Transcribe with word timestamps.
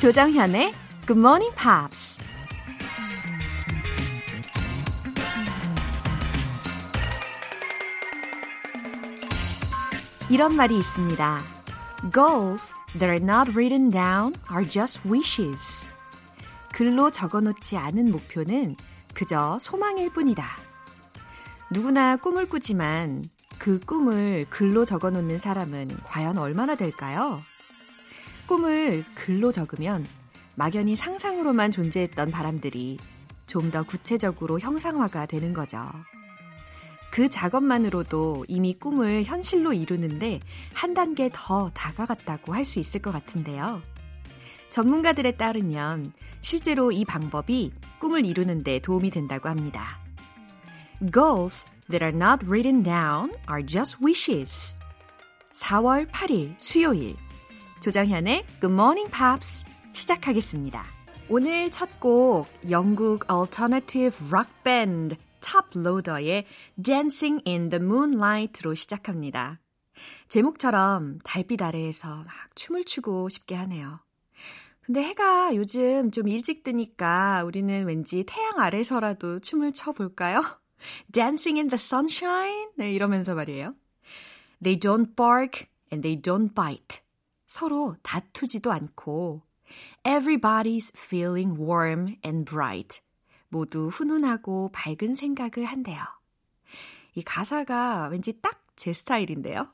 조정현의 0.00 0.72
Good 1.06 1.20
Morning 1.20 1.54
Pops. 1.54 2.22
이런 10.30 10.56
말이 10.56 10.78
있습니다. 10.78 11.42
Goals 12.14 12.72
that 12.98 13.04
are 13.04 13.22
not 13.22 13.50
written 13.50 13.90
down 13.90 14.32
are 14.50 14.66
just 14.66 15.06
wishes. 15.06 15.92
글로 16.72 17.10
적어 17.10 17.42
놓지 17.42 17.76
않은 17.76 18.10
목표는 18.10 18.76
그저 19.12 19.58
소망일 19.60 20.14
뿐이다. 20.14 20.46
누구나 21.70 22.16
꿈을 22.16 22.48
꾸지만 22.48 23.24
그 23.58 23.78
꿈을 23.80 24.46
글로 24.48 24.86
적어 24.86 25.10
놓는 25.10 25.36
사람은 25.36 25.98
과연 26.04 26.38
얼마나 26.38 26.74
될까요? 26.74 27.42
꿈을 28.50 29.04
글로 29.14 29.52
적으면 29.52 30.04
막연히 30.56 30.96
상상으로만 30.96 31.70
존재했던 31.70 32.32
바람들이 32.32 32.98
좀 33.46 33.70
더 33.70 33.84
구체적으로 33.84 34.58
형상화가 34.58 35.26
되는 35.26 35.54
거죠. 35.54 35.88
그 37.12 37.28
작업만으로도 37.28 38.46
이미 38.48 38.74
꿈을 38.74 39.22
현실로 39.22 39.72
이루는데 39.72 40.40
한 40.74 40.94
단계 40.94 41.30
더 41.32 41.70
다가갔다고 41.70 42.52
할 42.52 42.64
수 42.64 42.80
있을 42.80 43.00
것 43.00 43.12
같은데요. 43.12 43.82
전문가들에 44.70 45.32
따르면 45.36 46.12
실제로 46.40 46.90
이 46.90 47.04
방법이 47.04 47.72
꿈을 48.00 48.26
이루는데 48.26 48.80
도움이 48.80 49.10
된다고 49.10 49.48
합니다. 49.48 50.00
Goals 51.12 51.66
that 51.88 52.04
are 52.04 52.16
not 52.16 52.44
written 52.44 52.82
down 52.82 53.32
are 53.48 53.64
just 53.64 53.96
wishes. 54.04 54.80
4월 55.54 56.10
8일 56.10 56.56
수요일 56.58 57.14
조정현의 57.80 58.44
Good 58.60 58.74
Morning 58.74 59.10
Pops 59.10 59.64
시작하겠습니다. 59.94 60.84
오늘 61.30 61.70
첫 61.70 61.88
곡 61.98 62.46
영국 62.68 63.24
alternative 63.30 64.14
rock 64.28 64.52
band 64.62 65.16
Loader의 65.74 66.44
Dancing 66.82 67.42
in 67.46 67.70
the 67.70 67.82
Moonlight로 67.82 68.74
시작합니다. 68.74 69.60
제목처럼 70.28 71.20
달빛 71.24 71.62
아래에서 71.62 72.08
막 72.16 72.34
춤을 72.54 72.84
추고 72.84 73.30
싶게 73.30 73.54
하네요. 73.54 74.00
근데 74.82 75.02
해가 75.02 75.54
요즘 75.56 76.10
좀 76.10 76.28
일찍 76.28 76.62
뜨니까 76.62 77.44
우리는 77.44 77.86
왠지 77.86 78.24
태양 78.26 78.60
아래서라도 78.60 79.40
춤을 79.40 79.72
춰볼까요? 79.72 80.42
Dancing 81.12 81.58
in 81.58 81.68
the 81.68 81.78
sunshine? 81.80 82.68
네, 82.76 82.92
이러면서 82.92 83.34
말이에요. 83.34 83.74
They 84.62 84.78
don't 84.78 85.16
bark 85.16 85.66
and 85.90 86.02
they 86.02 86.20
don't 86.20 86.54
bite. 86.54 87.00
서로 87.50 87.96
다투지도 88.02 88.72
않고 88.72 89.42
Everybody's 90.04 90.90
feeling 90.96 91.60
warm 91.60 92.16
and 92.24 92.50
bright. 92.50 93.00
모두 93.48 93.88
훈훈하고 93.88 94.70
밝은 94.72 95.14
생각을 95.16 95.64
한대요. 95.66 96.00
이 97.14 97.22
가사가 97.22 98.08
왠지 98.08 98.40
딱 98.40 98.60
제 98.80 98.94
스타일인데요. 98.94 99.68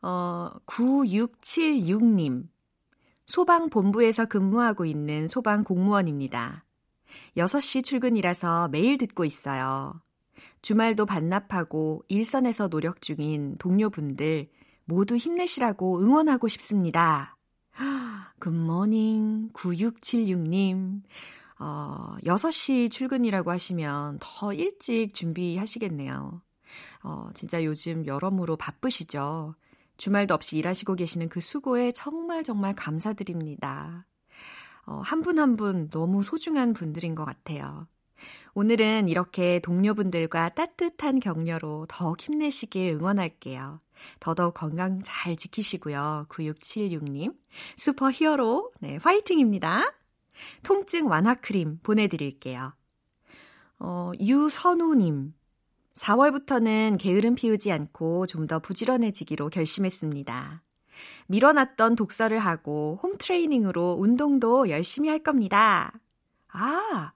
어, 0.00 0.50
9676님. 0.66 2.46
소방본부에서 3.26 4.26
근무하고 4.26 4.84
있는 4.84 5.26
소방 5.26 5.64
공무원입니다. 5.64 6.64
6시 7.36 7.82
출근이라서 7.82 8.68
매일 8.68 8.96
듣고 8.96 9.24
있어요. 9.24 10.00
주말도 10.62 11.04
반납하고 11.04 12.04
일선에서 12.06 12.68
노력 12.68 13.02
중인 13.02 13.58
동료분들 13.58 14.50
모두 14.86 15.16
힘내시라고 15.16 16.00
응원하고 16.00 16.48
싶습니다. 16.48 17.36
굿모닝 18.40 19.50
9676님. 19.52 21.02
어, 21.58 22.16
6시 22.24 22.90
출근이라고 22.90 23.50
하시면 23.50 24.18
더 24.20 24.52
일찍 24.52 25.14
준비하시겠네요. 25.14 26.42
어, 27.02 27.28
진짜 27.34 27.64
요즘 27.64 28.06
여러모로 28.06 28.56
바쁘시죠? 28.56 29.54
주말도 29.96 30.34
없이 30.34 30.58
일하시고 30.58 30.94
계시는 30.94 31.28
그 31.30 31.40
수고에 31.40 31.92
정말 31.92 32.44
정말 32.44 32.74
감사드립니다. 32.74 34.06
어, 34.86 35.00
한분 35.04 35.38
한 35.38 35.56
분 35.56 35.88
너무 35.90 36.22
소중한 36.22 36.72
분들인 36.74 37.14
것 37.14 37.24
같아요. 37.24 37.88
오늘은 38.54 39.08
이렇게 39.08 39.60
동료분들과 39.60 40.50
따뜻한 40.50 41.20
격려로 41.20 41.86
더욱 41.88 42.20
힘내시길 42.20 42.92
응원할게요. 43.00 43.80
더더욱 44.20 44.54
건강 44.54 45.00
잘 45.04 45.36
지키시고요. 45.36 46.26
9676님. 46.28 47.34
슈퍼 47.76 48.10
히어로, 48.10 48.70
네, 48.80 48.98
화이팅입니다. 49.02 49.92
통증 50.62 51.08
완화 51.08 51.34
크림 51.34 51.78
보내드릴게요. 51.82 52.74
어, 53.78 54.12
유선우님. 54.20 55.34
4월부터는 55.94 56.98
게으름 56.98 57.34
피우지 57.34 57.72
않고 57.72 58.26
좀 58.26 58.46
더 58.46 58.58
부지런해지기로 58.58 59.48
결심했습니다. 59.48 60.62
밀어놨던 61.26 61.96
독서를 61.96 62.38
하고 62.38 62.98
홈 63.02 63.16
트레이닝으로 63.18 63.96
운동도 63.98 64.70
열심히 64.70 65.08
할 65.08 65.18
겁니다. 65.18 65.92
아, 66.48 67.12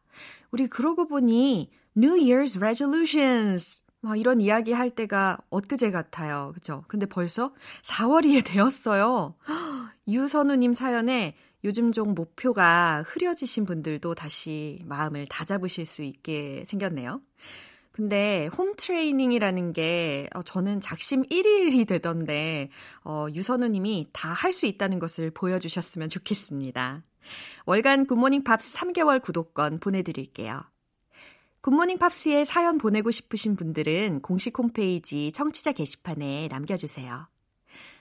우리 0.51 0.67
그러고 0.67 1.07
보니 1.07 1.71
New 1.97 2.17
Year's 2.17 2.59
Resolutions 2.61 3.85
막 4.03 4.19
이런 4.19 4.41
이야기 4.41 4.73
할 4.73 4.91
때가 4.91 5.39
엊그제 5.51 5.91
같아요. 5.91 6.53
그죠? 6.55 6.85
근데 6.89 7.07
벌써 7.07 7.53
4월이 7.83 8.43
되었어요. 8.47 9.35
유선우님 10.09 10.75
사연에 10.75 11.35
요즘 11.65 11.93
좀 11.93 12.15
목표가 12.15 13.03
흐려지신 13.07 13.67
분들도 13.67 14.15
다시 14.15 14.81
마음을 14.87 15.27
다잡으실 15.27 15.85
수 15.87 16.03
있게 16.03 16.65
생겼네요. 16.67 17.21
근데 17.93 18.47
홈 18.57 18.75
트레이닝이라는 18.77 19.73
게 19.75 20.29
어, 20.35 20.43
저는 20.43 20.81
작심 20.81 21.23
1일이 21.25 21.87
되던데 21.87 22.71
어, 23.05 23.27
유선우님이 23.35 24.09
다 24.13 24.33
할 24.33 24.53
수 24.55 24.65
있다는 24.67 24.99
것을 24.99 25.31
보여주셨으면 25.33 26.09
좋겠습니다. 26.09 27.03
월간 27.67 28.07
굿모닝 28.07 28.45
팝스 28.45 28.77
3개월 28.79 29.21
구독권 29.21 29.81
보내드릴게요. 29.81 30.63
굿모닝 31.63 31.99
팝스에 31.99 32.45
사연 32.45 32.79
보내고 32.79 33.11
싶으신 33.11 33.55
분들은 33.55 34.23
공식 34.23 34.59
홈페이지 34.59 35.31
청취자 35.33 35.73
게시판에 35.73 36.49
남겨주세요. 36.49 37.29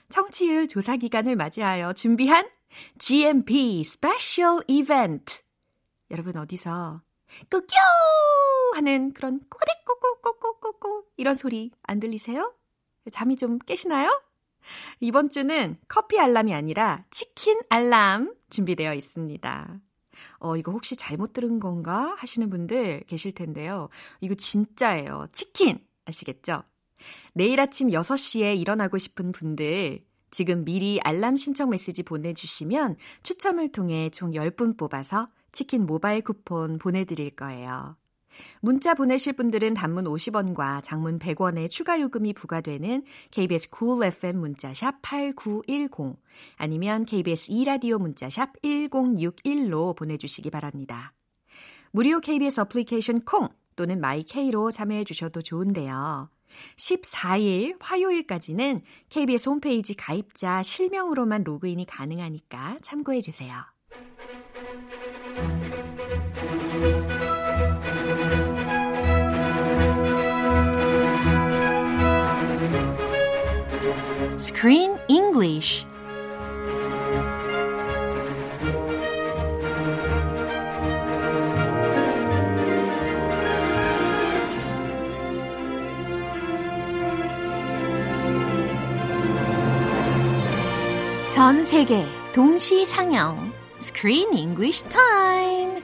청취율 0.08 0.66
조사 0.68 0.96
기간을 0.96 1.36
맞이하여 1.36 1.92
준비한 1.92 2.48
GMP 2.98 3.84
special 3.84 4.62
이벤트. 4.66 5.40
여러분 6.10 6.36
어디서 6.36 7.02
꾸뀨 7.50 7.74
하는 8.74 9.12
그런 9.12 9.40
꼬꼬댁 9.48 9.84
꼬꼬꼬꼬꼬꼬 9.84 11.04
이런 11.16 11.34
소리 11.34 11.70
안 11.82 12.00
들리세요? 12.00 12.54
잠이 13.12 13.36
좀 13.36 13.58
깨시나요? 13.58 14.22
이번 15.00 15.30
주는 15.30 15.76
커피 15.88 16.18
알람이 16.18 16.54
아니라 16.54 17.04
치킨 17.10 17.60
알람 17.68 18.34
준비되어 18.50 18.94
있습니다. 18.94 19.80
어, 20.38 20.56
이거 20.56 20.72
혹시 20.72 20.96
잘못 20.96 21.32
들은 21.32 21.60
건가 21.60 22.14
하시는 22.18 22.48
분들 22.50 23.04
계실 23.06 23.32
텐데요. 23.32 23.88
이거 24.20 24.34
진짜예요. 24.34 25.26
치킨! 25.32 25.78
아시겠죠? 26.06 26.62
내일 27.34 27.60
아침 27.60 27.88
6시에 27.88 28.58
일어나고 28.58 28.98
싶은 28.98 29.32
분들 29.32 30.00
지금 30.30 30.64
미리 30.64 31.00
알람 31.02 31.36
신청 31.36 31.70
메시지 31.70 32.02
보내주시면 32.02 32.96
추첨을 33.22 33.72
통해 33.72 34.10
총 34.10 34.32
10분 34.32 34.76
뽑아서 34.76 35.28
치킨 35.52 35.86
모바일 35.86 36.22
쿠폰 36.22 36.78
보내드릴 36.78 37.30
거예요. 37.30 37.96
문자 38.60 38.94
보내실 38.94 39.34
분들은 39.34 39.74
단문 39.74 40.04
50원과 40.04 40.82
장문 40.82 41.18
100원의 41.18 41.70
추가 41.70 42.00
요금이 42.00 42.32
부과되는 42.32 43.04
KBS 43.30 43.70
cool 43.76 44.04
FM 44.04 44.38
문자샵 44.38 45.02
8910 45.02 46.16
아니면 46.56 47.04
KBS 47.04 47.50
2라디오 47.50 47.98
문자샵 47.98 48.60
1061로 48.62 49.96
보내주시기 49.96 50.50
바랍니다. 50.50 51.12
무료 51.92 52.20
KBS 52.20 52.60
application 52.60 53.22
콩 53.24 53.48
또는 53.76 54.00
마이케이로 54.00 54.70
참여해 54.70 55.04
주셔도 55.04 55.42
좋은데요. 55.42 56.28
14일 56.76 57.76
화요일까지는 57.80 58.82
KBS 59.08 59.48
홈페이지 59.48 59.94
가입자 59.94 60.62
실명으로만 60.62 61.44
로그인이 61.44 61.86
가능하니까 61.86 62.78
참고해 62.82 63.20
주세요. 63.20 63.54
Screen 74.40 74.96
English 75.06 75.84
전 91.30 91.66
세계 91.66 92.06
동시 92.32 92.86
상영 92.86 93.52
Screen 93.82 94.32
English 94.32 94.82
Time! 94.88 95.82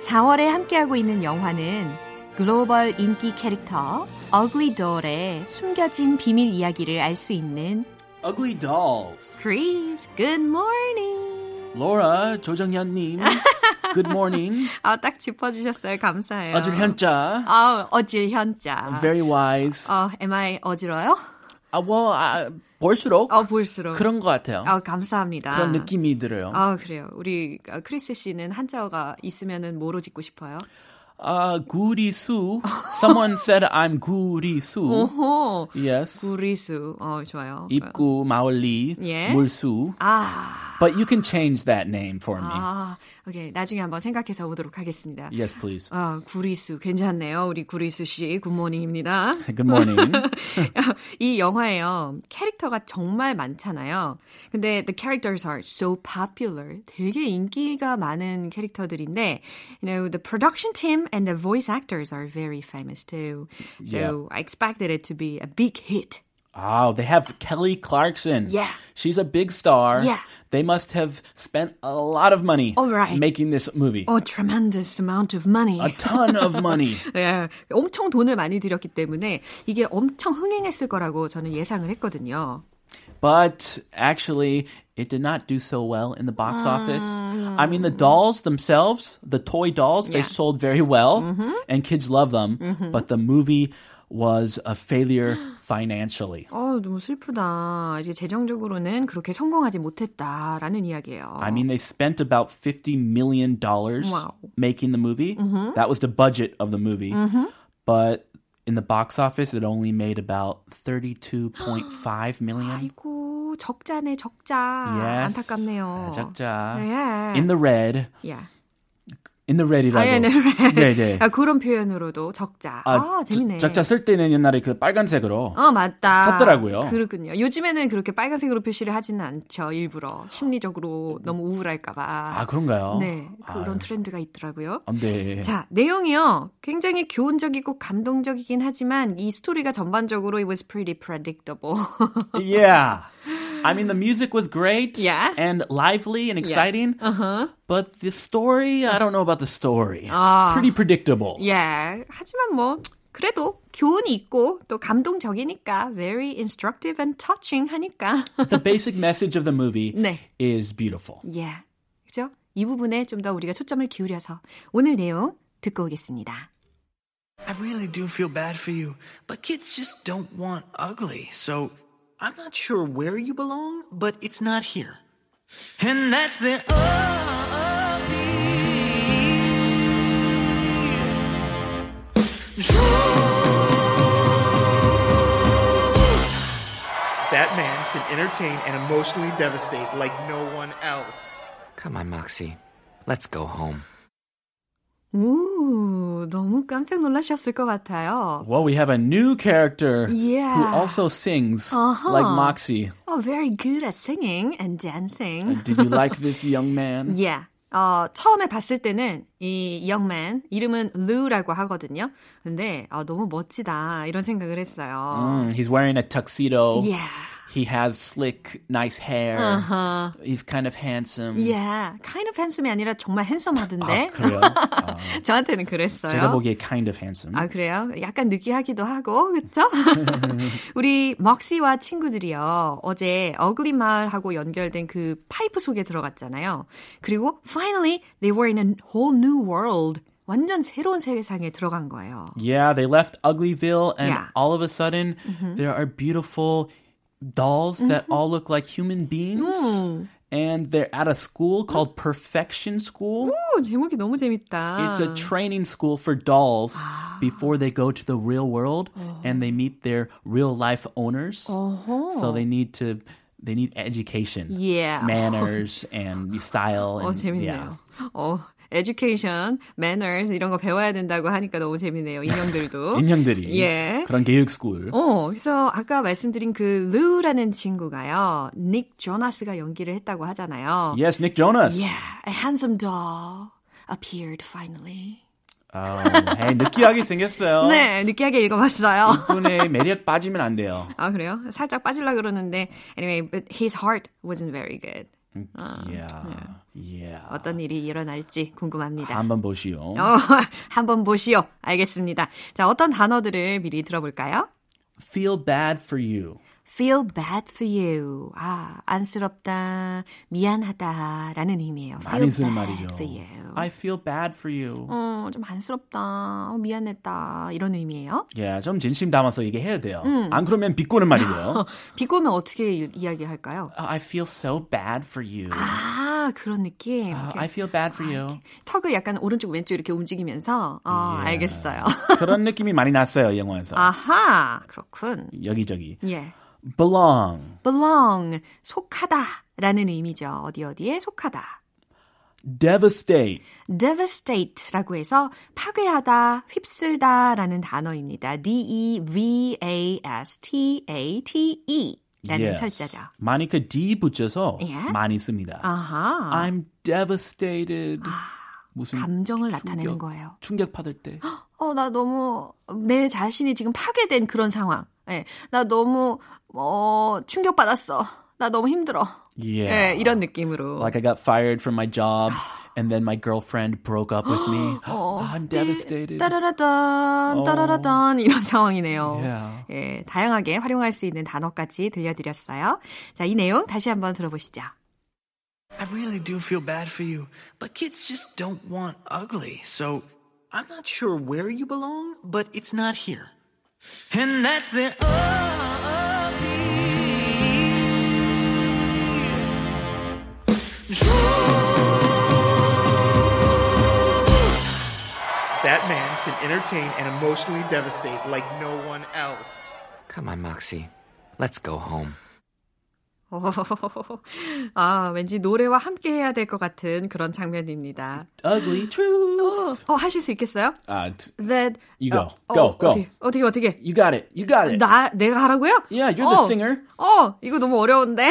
4월에 0.00 0.46
함께하고 0.46 0.96
있는 0.96 1.22
영화는 1.22 2.03
글로벌 2.36 2.98
인기 2.98 3.34
캐릭터 3.34 4.06
Ugly 4.34 4.74
Doll의 4.74 5.44
숨겨진 5.46 6.16
비밀 6.16 6.48
이야기를 6.48 7.00
알 7.00 7.14
수 7.14 7.32
있는 7.32 7.84
Ugly 8.24 8.58
Dolls. 8.58 9.38
Chris, 9.40 10.08
good 10.16 10.42
morning! 10.42 11.72
Laura, 11.76 12.38
조정현님. 12.40 13.20
Good 13.94 14.08
morning. 14.10 14.68
아, 14.82 14.96
딱 14.96 15.20
짚어주셨어요. 15.20 15.98
감사해요. 15.98 16.56
어질 16.56 16.74
현자. 16.74 17.44
아, 17.46 17.86
어질 17.90 18.30
현자. 18.30 18.98
Very 19.00 19.20
wise. 19.20 19.92
어, 19.92 20.08
am 20.20 20.32
I 20.32 20.58
어지러요? 20.62 21.16
아, 21.70 21.80
뭐, 21.80 22.14
아, 22.14 22.48
볼수록 22.80 23.32
어, 23.32 23.42
볼수록. 23.44 23.96
그런 23.96 24.18
것 24.20 24.26
같아요. 24.28 24.64
아, 24.66 24.80
감사합니다. 24.80 25.52
그런 25.54 25.72
느낌이 25.72 26.18
들어요. 26.18 26.50
아, 26.54 26.76
그래요. 26.76 27.08
우리 27.12 27.58
크리스 27.84 28.14
씨는 28.14 28.50
한자어가 28.52 29.16
있으면은 29.22 29.78
뭐로 29.78 30.00
짓고 30.00 30.22
싶어요? 30.22 30.58
아, 31.21 31.59
구리수. 31.67 32.61
Someone 33.03 33.33
said 33.33 33.65
I'm 33.65 33.99
구리수. 33.99 34.79
오호. 34.79 35.67
Yes. 35.75 36.21
구리수. 36.21 36.95
어, 36.99 37.21
좋아요. 37.27 37.67
입구, 37.69 38.23
마을리, 38.25 38.95
예. 39.01 39.29
물수. 39.29 39.93
아. 39.99 40.77
But 40.79 40.95
you 40.95 41.05
can 41.05 41.21
change 41.21 41.65
that 41.65 41.89
name 41.89 42.19
for 42.21 42.39
me. 42.41 42.49
아, 42.53 42.95
오케이. 43.26 43.50
나중에 43.52 43.80
한번 43.80 44.00
생각해서 44.00 44.46
보도록 44.46 44.78
하겠습니다. 44.78 45.30
Yes, 45.32 45.54
please. 45.58 45.88
아, 45.92 46.20
구리수. 46.26 46.78
괜찮네요. 46.78 47.46
우리 47.48 47.64
구리수 47.64 48.04
씨. 48.04 48.38
굿모닝입니다. 48.38 49.32
Good 49.46 49.62
morning. 49.62 50.12
이 51.18 51.38
영화에요. 51.38 52.18
캐릭터가 52.28 52.80
정말 52.84 53.34
많잖아요. 53.34 54.18
근데 54.52 54.84
the 54.84 54.94
characters 54.94 55.46
are 55.46 55.60
so 55.60 55.96
popular. 55.96 56.80
되게 56.84 57.26
인기가 57.26 57.96
많은 57.96 58.50
캐릭터들인데, 58.50 59.40
you 59.80 59.86
know, 59.86 60.10
the 60.10 60.20
production 60.22 60.74
team 60.74 61.06
and 61.12 61.26
the 61.26 61.34
voice 61.34 61.70
actors 61.70 62.12
are 62.12 62.28
very 62.28 62.60
famous 62.60 63.04
too. 63.04 63.48
So 63.84 64.28
I 64.30 64.40
expected 64.40 64.90
it 64.92 65.02
to 65.04 65.16
be 65.16 65.38
a 65.40 65.46
big 65.46 65.78
hit. 65.78 66.20
Oh, 66.55 66.91
they 66.93 67.03
have 67.03 67.37
Kelly 67.39 67.75
Clarkson. 67.75 68.47
Yeah. 68.49 68.67
She's 68.95 69.17
a 69.17 69.23
big 69.23 69.51
star. 69.51 70.03
Yeah. 70.03 70.17
They 70.51 70.63
must 70.63 70.91
have 70.93 71.21
spent 71.35 71.75
a 71.83 71.93
lot 71.93 72.33
of 72.33 72.43
money 72.43 72.73
Oh, 72.75 72.89
right. 72.89 73.17
making 73.17 73.51
this 73.51 73.69
movie. 73.75 74.03
A 74.09 74.19
tremendous 74.19 74.99
amount 74.99 75.33
of 75.33 75.45
money. 75.45 75.79
A 75.79 75.89
ton 75.89 76.35
of 76.35 76.59
money. 76.61 76.95
네, 77.13 77.47
엄청 77.71 78.09
돈을 78.09 78.35
많이 78.35 78.59
들였기 78.59 78.89
때문에 78.89 79.41
이게 79.67 79.85
엄청 79.91 80.33
흥행했을 80.33 80.87
거라고 80.87 81.29
저는 81.29 81.53
예상을 81.53 81.87
했거든요. 81.91 82.63
But 83.21 83.79
actually, 83.93 84.65
it 84.97 85.07
did 85.09 85.21
not 85.21 85.45
do 85.47 85.59
so 85.59 85.83
well 85.83 86.13
in 86.13 86.25
the 86.25 86.31
box 86.33 86.65
office. 86.65 87.03
I 87.03 87.67
mean, 87.67 87.83
the 87.83 87.91
dolls 87.91 88.41
themselves, 88.41 89.19
the 89.21 89.39
toy 89.39 89.71
dolls, 89.71 90.09
they 90.09 90.19
Yeah. 90.23 90.33
sold 90.33 90.59
very 90.59 90.81
well 90.81 91.21
and 91.69 91.83
kids 91.83 92.09
love 92.09 92.31
them. 92.31 92.57
But 92.91 93.07
the 93.07 93.17
movie 93.17 93.71
was 94.09 94.57
a 94.65 94.73
failure 94.73 95.37
financially. 95.63 96.47
어, 96.51 96.79
너무 96.81 96.99
슬프다. 96.99 97.99
이제 97.99 98.13
재정적으로는 98.13 99.05
그렇게 99.05 99.33
성공하지 99.33 99.79
못했다라는 99.79 100.85
이야기예요. 100.85 101.37
I 101.39 101.49
mean, 101.51 101.67
they 101.67 101.77
spent 101.77 102.21
about 102.21 102.49
$50 102.51 102.97
million 102.97 103.57
Wow. 103.61 104.33
making 104.57 104.91
the 104.91 104.97
movie. 104.99 105.35
That 105.75 105.89
was 105.89 105.99
the 105.99 106.07
budget 106.07 106.55
of 106.59 106.71
the 106.71 106.77
movie. 106.79 107.13
But 107.85 108.27
in 108.67 108.75
the 108.75 108.81
box 108.85 109.17
office, 109.19 109.53
it 109.53 109.63
only 109.63 109.91
made 109.91 110.19
about 110.19 110.61
32.5 110.85 112.41
million. 112.41 112.71
아이고, 112.79 113.55
적자네, 113.57 114.15
적자. 114.15 115.25
Yes. 115.25 115.35
안타깝네요. 115.37 116.11
적자. 116.13 116.75
네. 116.77 117.33
In 117.35 117.47
the 117.47 117.57
red. 117.57 118.07
yeah. 118.21 118.45
In 119.46 119.58
the 119.58 119.68
red이라고. 119.68 119.98
아, 119.98 120.06
예, 120.06 120.18
네. 120.18 120.30
네, 120.74 120.94
네. 120.94 121.18
아, 121.20 121.28
그런 121.28 121.58
표현으로도 121.58 122.32
적자. 122.32 122.80
아, 122.86 123.20
재밌네. 123.26 123.58
적자 123.58 123.82
쓸 123.82 124.06
때는 124.06 124.32
옛날에 124.32 124.60
그 124.60 124.78
빨간색으로. 124.78 125.54
어, 125.56 125.70
맞다. 125.70 126.24
썼더라고요. 126.24 126.88
그렇군요. 126.88 127.38
요즘에는 127.38 127.90
그렇게 127.90 128.12
빨간색으로 128.12 128.62
표시를 128.62 128.94
하지는 128.94 129.22
않죠. 129.22 129.72
일부러. 129.72 130.24
심리적으로 130.28 131.20
너무 131.24 131.42
우울할까봐. 131.42 132.02
아, 132.38 132.46
그런가요? 132.46 132.96
네. 133.00 133.28
그런 133.46 133.68
아유. 133.68 133.78
트렌드가 133.78 134.18
있더라고요. 134.18 134.80
아, 134.86 134.92
네. 134.92 135.42
자, 135.42 135.66
내용이요. 135.68 136.50
굉장히 136.62 137.06
교훈적이고 137.06 137.78
감동적이긴 137.78 138.62
하지만 138.62 139.18
이 139.18 139.30
스토리가 139.30 139.72
전반적으로 139.72 140.38
it 140.38 140.46
was 140.48 140.66
pretty 140.66 140.94
predictable. 140.98 141.76
yeah. 142.40 143.02
I 143.63 143.73
mean, 143.73 143.87
the 143.87 143.93
music 143.93 144.33
was 144.33 144.47
great 144.47 144.97
Yeah. 144.97 145.33
and 145.37 145.63
lively 145.69 146.29
and 146.29 146.39
exciting. 146.39 146.95
Uh-huh. 147.01 147.47
But 147.67 147.99
the 147.99 148.11
story, 148.11 148.85
I 148.85 148.97
don't 148.99 149.11
know 149.11 149.21
about 149.21 149.39
the 149.39 149.47
story. 149.47 150.07
아. 150.09 150.51
Pretty 150.53 150.71
predictable. 150.71 151.37
예. 151.41 152.05
하지만 152.07 152.55
뭐 152.55 152.81
그래도 153.11 153.59
교훈이 153.73 154.13
있고 154.13 154.59
또 154.67 154.77
감동적이니까 154.77 155.91
very 155.93 156.35
instructive 156.37 157.01
and 157.01 157.17
touching 157.17 157.67
하니까. 157.69 158.23
the 158.49 158.59
basic 158.61 158.95
message 158.95 159.35
of 159.37 159.43
the 159.43 159.51
movie 159.51 159.91
네. 159.93 160.19
is 160.39 160.71
beautiful. 160.73 161.19
예. 161.35 161.63
그죠? 162.07 162.29
이 162.55 162.65
부분에 162.65 163.05
좀 163.05 163.21
더 163.21 163.33
우리가 163.33 163.51
초점을 163.53 163.85
기울여서 163.87 164.39
오늘 164.71 164.95
내용 164.95 165.35
듣고 165.61 165.83
오겠습니다. 165.83 166.49
I 167.45 167.55
really 167.59 167.87
do 167.91 168.05
feel 168.05 168.31
bad 168.31 168.55
for 168.57 168.71
you, 168.71 168.95
but 169.27 169.41
kids 169.41 169.73
just 169.75 170.03
don't 170.03 170.27
want 170.37 170.65
ugly. 170.77 171.29
So 171.31 171.71
I'm 172.24 172.34
not 172.36 172.54
sure 172.54 172.82
where 172.82 173.18
you 173.18 173.34
belong, 173.34 173.84
but 173.92 174.16
it's 174.22 174.40
not 174.40 174.64
here. 174.64 174.96
And 175.82 176.10
that's 176.10 176.38
the 176.38 176.64
That 187.30 187.52
man 187.56 187.76
can 187.92 188.18
entertain 188.18 188.58
and 188.64 188.82
emotionally 188.86 189.28
devastate 189.36 189.94
like 189.94 190.18
no 190.26 190.46
one 190.56 190.72
else. 190.80 191.44
Come 191.76 191.94
on, 191.94 192.08
Moxie. 192.08 192.56
Let's 193.06 193.26
go 193.26 193.44
home. 193.44 193.84
오, 195.13 196.27
너무 196.29 196.65
깜짝 196.67 196.99
놀라셨을 197.01 197.53
것 197.53 197.65
같아요. 197.65 198.43
Well, 198.47 198.63
we 198.63 198.75
have 198.75 198.89
a 198.89 198.97
new 198.97 199.35
character 199.35 200.05
who 200.07 200.15
Yeah. 200.15 200.71
also 200.73 201.07
sings 201.09 201.73
Uh-huh. 201.73 202.11
like 202.13 202.25
Moxie. 202.25 202.91
Oh, 203.07 203.19
very 203.19 203.49
good 203.49 203.83
at 203.83 203.95
singing 203.95 204.55
and 204.59 204.77
dancing. 204.77 205.61
Did 205.63 205.79
you 205.79 205.89
like 205.89 206.17
this 206.17 206.43
young 206.45 206.73
man? 206.75 207.17
Yeah. 207.17 207.45
어, 207.71 208.07
처음에 208.13 208.47
봤을 208.47 208.79
때는 208.79 209.25
이 209.41 209.81
young 209.87 210.05
man 210.05 210.41
이름은 210.51 210.91
Lou라고 210.95 211.53
하거든요. 211.53 212.09
근데 212.43 212.87
아, 212.89 213.03
너무 213.03 213.27
멋지다 213.29 214.05
이런 214.07 214.21
생각을 214.23 214.57
했어요. 214.57 215.49
Mm, 215.49 215.53
he's 215.53 215.69
wearing 215.69 215.97
a 215.97 216.03
tuxedo. 216.03 216.81
Yeah. 216.83 217.05
He 217.54 217.62
has 217.70 217.96
slick, 217.96 218.62
nice 218.68 218.98
hair. 218.98 219.38
Uh-huh. 219.38 220.10
He's 220.24 220.42
kind 220.42 220.66
of 220.66 220.74
handsome. 220.74 221.38
Yeah. 221.38 221.94
kind 222.02 222.26
of 222.28 222.34
handsome이 222.36 222.70
아니라 222.72 222.94
정말 222.94 223.22
아, 223.24 223.28
handsom하던데. 223.28 224.10
그래요? 224.10 224.40
아, 224.42 224.96
저한테는 225.22 225.64
그랬어요. 225.64 226.10
제가 226.10 226.32
보기에 226.32 226.56
kind 226.58 226.90
of 226.90 226.98
handsome. 226.98 227.36
아, 227.36 227.46
그래요? 227.46 227.88
약간 228.00 228.28
느끼하기도 228.28 228.82
하고, 228.84 229.30
그쵸? 229.32 229.70
우리 230.74 231.14
먹시와 231.18 231.76
친구들이요, 231.76 232.80
어제 232.82 233.34
어글리 233.38 233.72
마을하고 233.72 234.34
연결된 234.34 234.88
그 234.88 235.14
파이프 235.28 235.60
속에 235.60 235.84
들어갔잖아요. 235.84 236.64
그리고 237.02 237.38
finally, 237.46 238.02
they 238.20 238.32
were 238.36 238.48
in 238.48 238.58
a 238.58 238.74
whole 238.92 239.14
new 239.16 239.38
world. 239.40 240.00
완전 240.26 240.62
새로운 240.62 241.00
세상에 241.00 241.50
들어간 241.50 241.88
거예요. 241.90 242.32
Yeah, 242.36 242.72
they 242.72 242.86
left 242.86 243.20
Uglyville, 243.22 243.94
and 243.98 244.08
Yeah. 244.08 244.28
all 244.34 244.54
of 244.54 244.62
a 244.62 244.68
sudden, 244.68 245.16
there 245.56 245.74
are 245.74 245.84
beautiful 245.86 246.70
dolls 247.23 247.79
that 247.79 248.05
all 248.09 248.29
look 248.29 248.49
like 248.49 248.65
human 248.65 249.05
beings. 249.05 249.55
And 250.31 250.69
they're 250.69 250.93
at 250.93 251.07
a 251.07 251.15
school 251.15 251.65
called 251.65 251.95
Perfection 251.97 252.79
School. 252.79 253.31
오, 253.57 253.61
제목이 253.61 253.97
너무 253.97 254.15
재밌다. 254.15 254.77
It's 254.79 254.99
a 254.99 255.07
training 255.15 255.65
school 255.65 255.97
for 255.97 256.13
dolls 256.13 256.77
before 257.19 257.57
they 257.57 257.71
go 257.71 257.91
to 257.91 258.05
the 258.05 258.15
real 258.15 258.47
world 258.47 258.91
and 259.23 259.41
they 259.41 259.51
meet 259.51 259.81
their 259.81 260.09
real 260.23 260.55
life 260.55 260.85
owners. 260.95 261.45
So 261.49 262.31
they 262.31 262.45
need 262.45 262.73
to 262.75 263.01
they 263.41 263.55
need 263.55 263.71
education, 263.75 264.47
Yeah. 264.51 265.01
manners, 265.01 265.85
and 265.91 266.39
style. 266.43 266.99
어, 267.01 267.07
And, 267.09 267.15
재밌네요. 267.17 267.41
yeah. 267.41 267.73
어, 268.13 268.39
education, 268.74 269.58
manners 269.78 270.32
이런 270.32 270.50
거 270.50 270.56
배워야 270.56 270.92
된다고 270.92 271.28
하니까 271.28 271.58
너무 271.58 271.78
재밌네요. 271.78 272.22
인형들도. 272.22 272.98
인형들이 273.00 273.60
예. 273.60 274.04
그런 274.06 274.24
교육 274.24 274.50
스쿨. 274.50 274.90
어, 274.92 275.28
그래서 275.28 275.70
아까 275.72 276.02
말씀드린 276.02 276.52
그 276.52 276.90
루라는 276.92 277.52
친구가요. 277.52 278.50
닉 278.56 278.98
조나스가 278.98 279.58
연기를 279.58 279.94
했다고 279.94 280.24
하잖아요. 280.26 280.96
Yes, 280.98 281.20
Nick 281.22 281.34
Jonas. 281.36 281.78
Yeah, 281.78 281.98
a 282.26 282.32
handsome 282.32 282.76
doll 282.76 283.50
appeared 283.90 284.44
finally. 284.44 285.24
어, 285.74 285.98
에이, 286.38 286.54
느끼하게 286.54 287.02
생겼어요. 287.02 287.66
네, 287.68 288.04
느끼하게 288.04 288.40
읽어봤어요. 288.42 289.26
분의 289.26 289.68
매력 289.70 290.04
빠지면 290.04 290.40
안 290.40 290.54
돼요. 290.54 290.86
아, 290.96 291.10
그래요? 291.10 291.40
살짝 291.50 291.82
빠질라 291.82 292.14
그러는데 292.14 292.70
anyway, 292.96 293.28
but 293.28 293.44
his 293.50 293.76
heart 293.76 294.08
wasn't 294.24 294.52
very 294.52 294.78
good. 294.78 295.08
Yeah. 295.88 296.08
Yeah. 296.74 297.26
어떤 297.30 297.60
일이 297.60 297.84
일어날지 297.84 298.52
궁금합니다. 298.56 299.16
한번 299.16 299.40
보시오. 299.42 299.94
어, 299.98 300.16
한번 300.70 301.04
보시오. 301.04 301.44
알겠습니다. 301.62 302.28
자, 302.54 302.68
어떤 302.68 302.90
단어들을 302.90 303.60
미리 303.60 303.82
들어볼까요? 303.82 304.48
Feel 305.00 305.36
bad 305.44 305.80
for 305.82 306.00
you. 306.00 306.38
Feel 306.74 307.04
bad 307.06 307.44
for 307.50 307.64
you. 307.64 308.30
아, 308.34 308.78
안쓰럽다, 308.84 310.02
미안하다라는 310.28 311.60
의미예요. 311.60 311.98
많이 312.04 312.30
쓰는 312.30 312.52
말이죠. 312.52 312.88
for 312.94 313.04
you. 313.06 313.24
I 313.54 313.68
feel 313.68 313.98
bad 314.02 314.34
for 314.36 314.52
you. 314.52 314.86
어, 314.90 315.30
좀 315.32 315.42
안쓰럽다, 315.46 316.50
어, 316.50 316.58
미안했다 316.58 317.50
이런 317.52 317.74
의미예요. 317.76 318.26
예, 318.38 318.60
좀 318.60 318.80
진심 318.80 319.10
담아서 319.12 319.44
얘기해야 319.44 319.78
돼요. 319.78 320.02
안 320.32 320.44
그러면 320.44 320.74
비꼬는 320.74 321.06
말이고요. 321.06 321.64
비꼬면 321.96 322.32
어떻게 322.32 322.72
이- 322.72 322.90
이야기할까요? 322.92 323.70
I 323.76 323.96
feel 323.96 324.24
so 324.26 324.68
bad 324.68 325.04
for 325.06 325.24
you. 325.24 325.50
아, 325.52 326.32
그런 326.34 326.64
느낌. 326.64 327.12
Uh, 327.12 327.38
I 327.38 327.46
feel 327.46 327.70
bad 327.70 327.94
for 327.94 328.12
you. 328.12 328.38
턱을 328.64 328.92
약간 328.94 329.16
오른쪽 329.18 329.52
왼쪽 329.52 329.74
이렇게 329.74 329.92
움직이면서 329.92 330.80
어, 330.84 331.18
예. 331.20 331.26
알겠어요. 331.26 331.84
그런 332.18 332.42
느낌이 332.42 332.72
많이 332.72 332.90
났어요, 332.90 333.36
영화에서. 333.38 333.76
아하, 333.78 334.60
그렇군. 334.66 335.28
여기저기. 335.44 335.98
예. 336.08 336.32
Belong, 336.76 337.58
belong, 337.62 338.40
속하다 338.62 339.24
라는 339.56 339.88
의미죠. 339.88 340.28
어디 340.44 340.64
어디에 340.64 340.98
속하다. 341.00 341.62
devastate, 342.58 343.40
devastate라고 343.78 344.96
해서 344.96 345.30
파괴하다, 345.54 346.44
휩쓸다 346.50 347.34
라는 347.36 347.60
단어입니다. 347.62 348.36
D-E-V-A-S-T-A-T-E 350.76 352.00
라는 352.26 352.46
Yes. 352.46 352.58
철자죠. 352.60 352.98
많이 353.18 353.48
그 353.48 353.68
D 353.68 353.98
붙여서 354.00 354.58
예? 354.62 354.74
많이 354.92 355.18
씁니다. 355.18 355.60
아하. 355.62 356.30
I'm 356.48 356.64
devastated. 356.82 358.02
무슨 358.72 358.98
감정을 358.98 359.50
나타내는 359.50 359.84
충격, 359.84 359.98
거예요. 360.08 360.36
충격 360.40 360.72
받을 360.72 360.94
때. 360.94 361.20
어, 361.58 361.74
나 361.74 361.90
너무 361.90 362.52
내 362.86 363.08
자신이 363.08 363.54
지금 363.54 363.72
파괴된 363.72 364.26
그런 364.26 364.48
상황. 364.50 364.84
예. 365.10 365.24
나 365.50 365.64
너무 365.64 366.18
어, 366.54 367.20
충격 367.26 367.56
받았어. 367.56 368.06
나 368.38 368.48
너무 368.48 368.68
힘들어. 368.68 369.06
Yeah. 369.36 369.94
예, 369.94 369.96
이런 369.96 370.20
느낌으로. 370.20 370.78
Like 370.78 370.96
I 370.96 371.02
got 371.02 371.18
fired 371.20 371.60
from 371.60 371.74
my 371.74 371.86
job 371.90 372.32
and 372.76 372.90
then 372.90 373.02
my 373.04 373.16
girlfriend 373.16 373.82
broke 373.82 374.12
up 374.12 374.26
with 374.26 374.46
me. 374.48 374.78
I'm 374.86 375.48
devastated. 375.48 376.18
따라라단, 376.18 377.44
따라라단 377.44 378.20
이런 378.20 378.40
상황이네요. 378.40 379.20
Yeah. 379.22 379.64
예, 379.70 380.02
다양하게 380.06 380.56
활용할 380.56 380.92
수 380.92 381.06
있는 381.06 381.24
단어까지 381.24 381.90
들려드렸어요. 381.90 382.80
자, 383.14 383.24
이 383.24 383.34
내용 383.34 383.66
다시 383.66 383.88
한번 383.88 384.14
들어보시죠. 384.14 384.62
I 385.76 385.86
really 385.90 386.20
do 386.20 386.38
feel 386.38 386.60
bad 386.60 386.88
for 386.88 387.02
you, 387.02 387.26
but 387.58 387.74
kids 387.74 388.06
just 388.06 388.36
don't 388.36 388.62
want 388.70 388.96
ugly. 389.10 389.60
So 389.64 390.02
I'm 390.52 390.66
not 390.68 390.86
sure 390.86 391.16
where 391.16 391.50
you 391.50 391.66
belong, 391.66 392.14
but 392.22 392.46
it's 392.52 392.72
not 392.72 392.94
here. 392.94 393.30
And 394.12 394.44
that's 394.44 394.70
the 394.70 394.94
That 405.64 405.88
man 405.88 406.18
can 406.24 406.34
entertain 406.44 406.90
and 406.98 407.08
emotionally 407.16 407.64
devastate 407.70 408.20
like 408.28 408.44
no 408.60 408.76
one 408.86 409.06
else. 409.14 409.74
Come 410.08 410.28
on, 410.28 410.42
Moxie. 410.42 410.90
Let's 411.38 411.58
go 411.58 411.78
home. 411.78 412.16
아, 414.74 415.10
왠지 415.14 415.38
노래와 415.38 415.78
함께 415.78 416.12
해야 416.12 416.32
될 416.32 416.46
것 416.46 416.58
같은 416.58 417.08
그런 417.08 417.32
장면입니다. 417.32 418.26
Ugly 418.44 418.88
truth. 418.90 419.84
어, 419.86 419.94
하실 419.94 420.20
수 420.20 420.30
있겠어요? 420.32 420.74
아, 420.86 421.10
That 421.38 421.80
You 422.00 422.10
go. 422.10 422.28
어, 422.48 422.54
Go, 422.54 422.62
어, 422.64 422.78
go. 422.78 422.88
어떻게 422.90 423.10
어떻게 423.20 423.44
어떻게? 423.44 423.66
you 423.82 423.94
got 423.94 424.14
it. 424.14 424.28
You 424.36 424.46
got 424.46 424.68
it. 424.68 424.76
나 424.78 425.08
내가 425.14 425.42
하라고요? 425.44 425.84
Yeah, 425.90 426.12
you're 426.14 426.28
the 426.28 426.40
어, 426.40 426.44
singer. 426.44 426.82
어, 426.98 427.36
이거 427.40 427.58
너무 427.58 427.80
어려운데. 427.80 428.30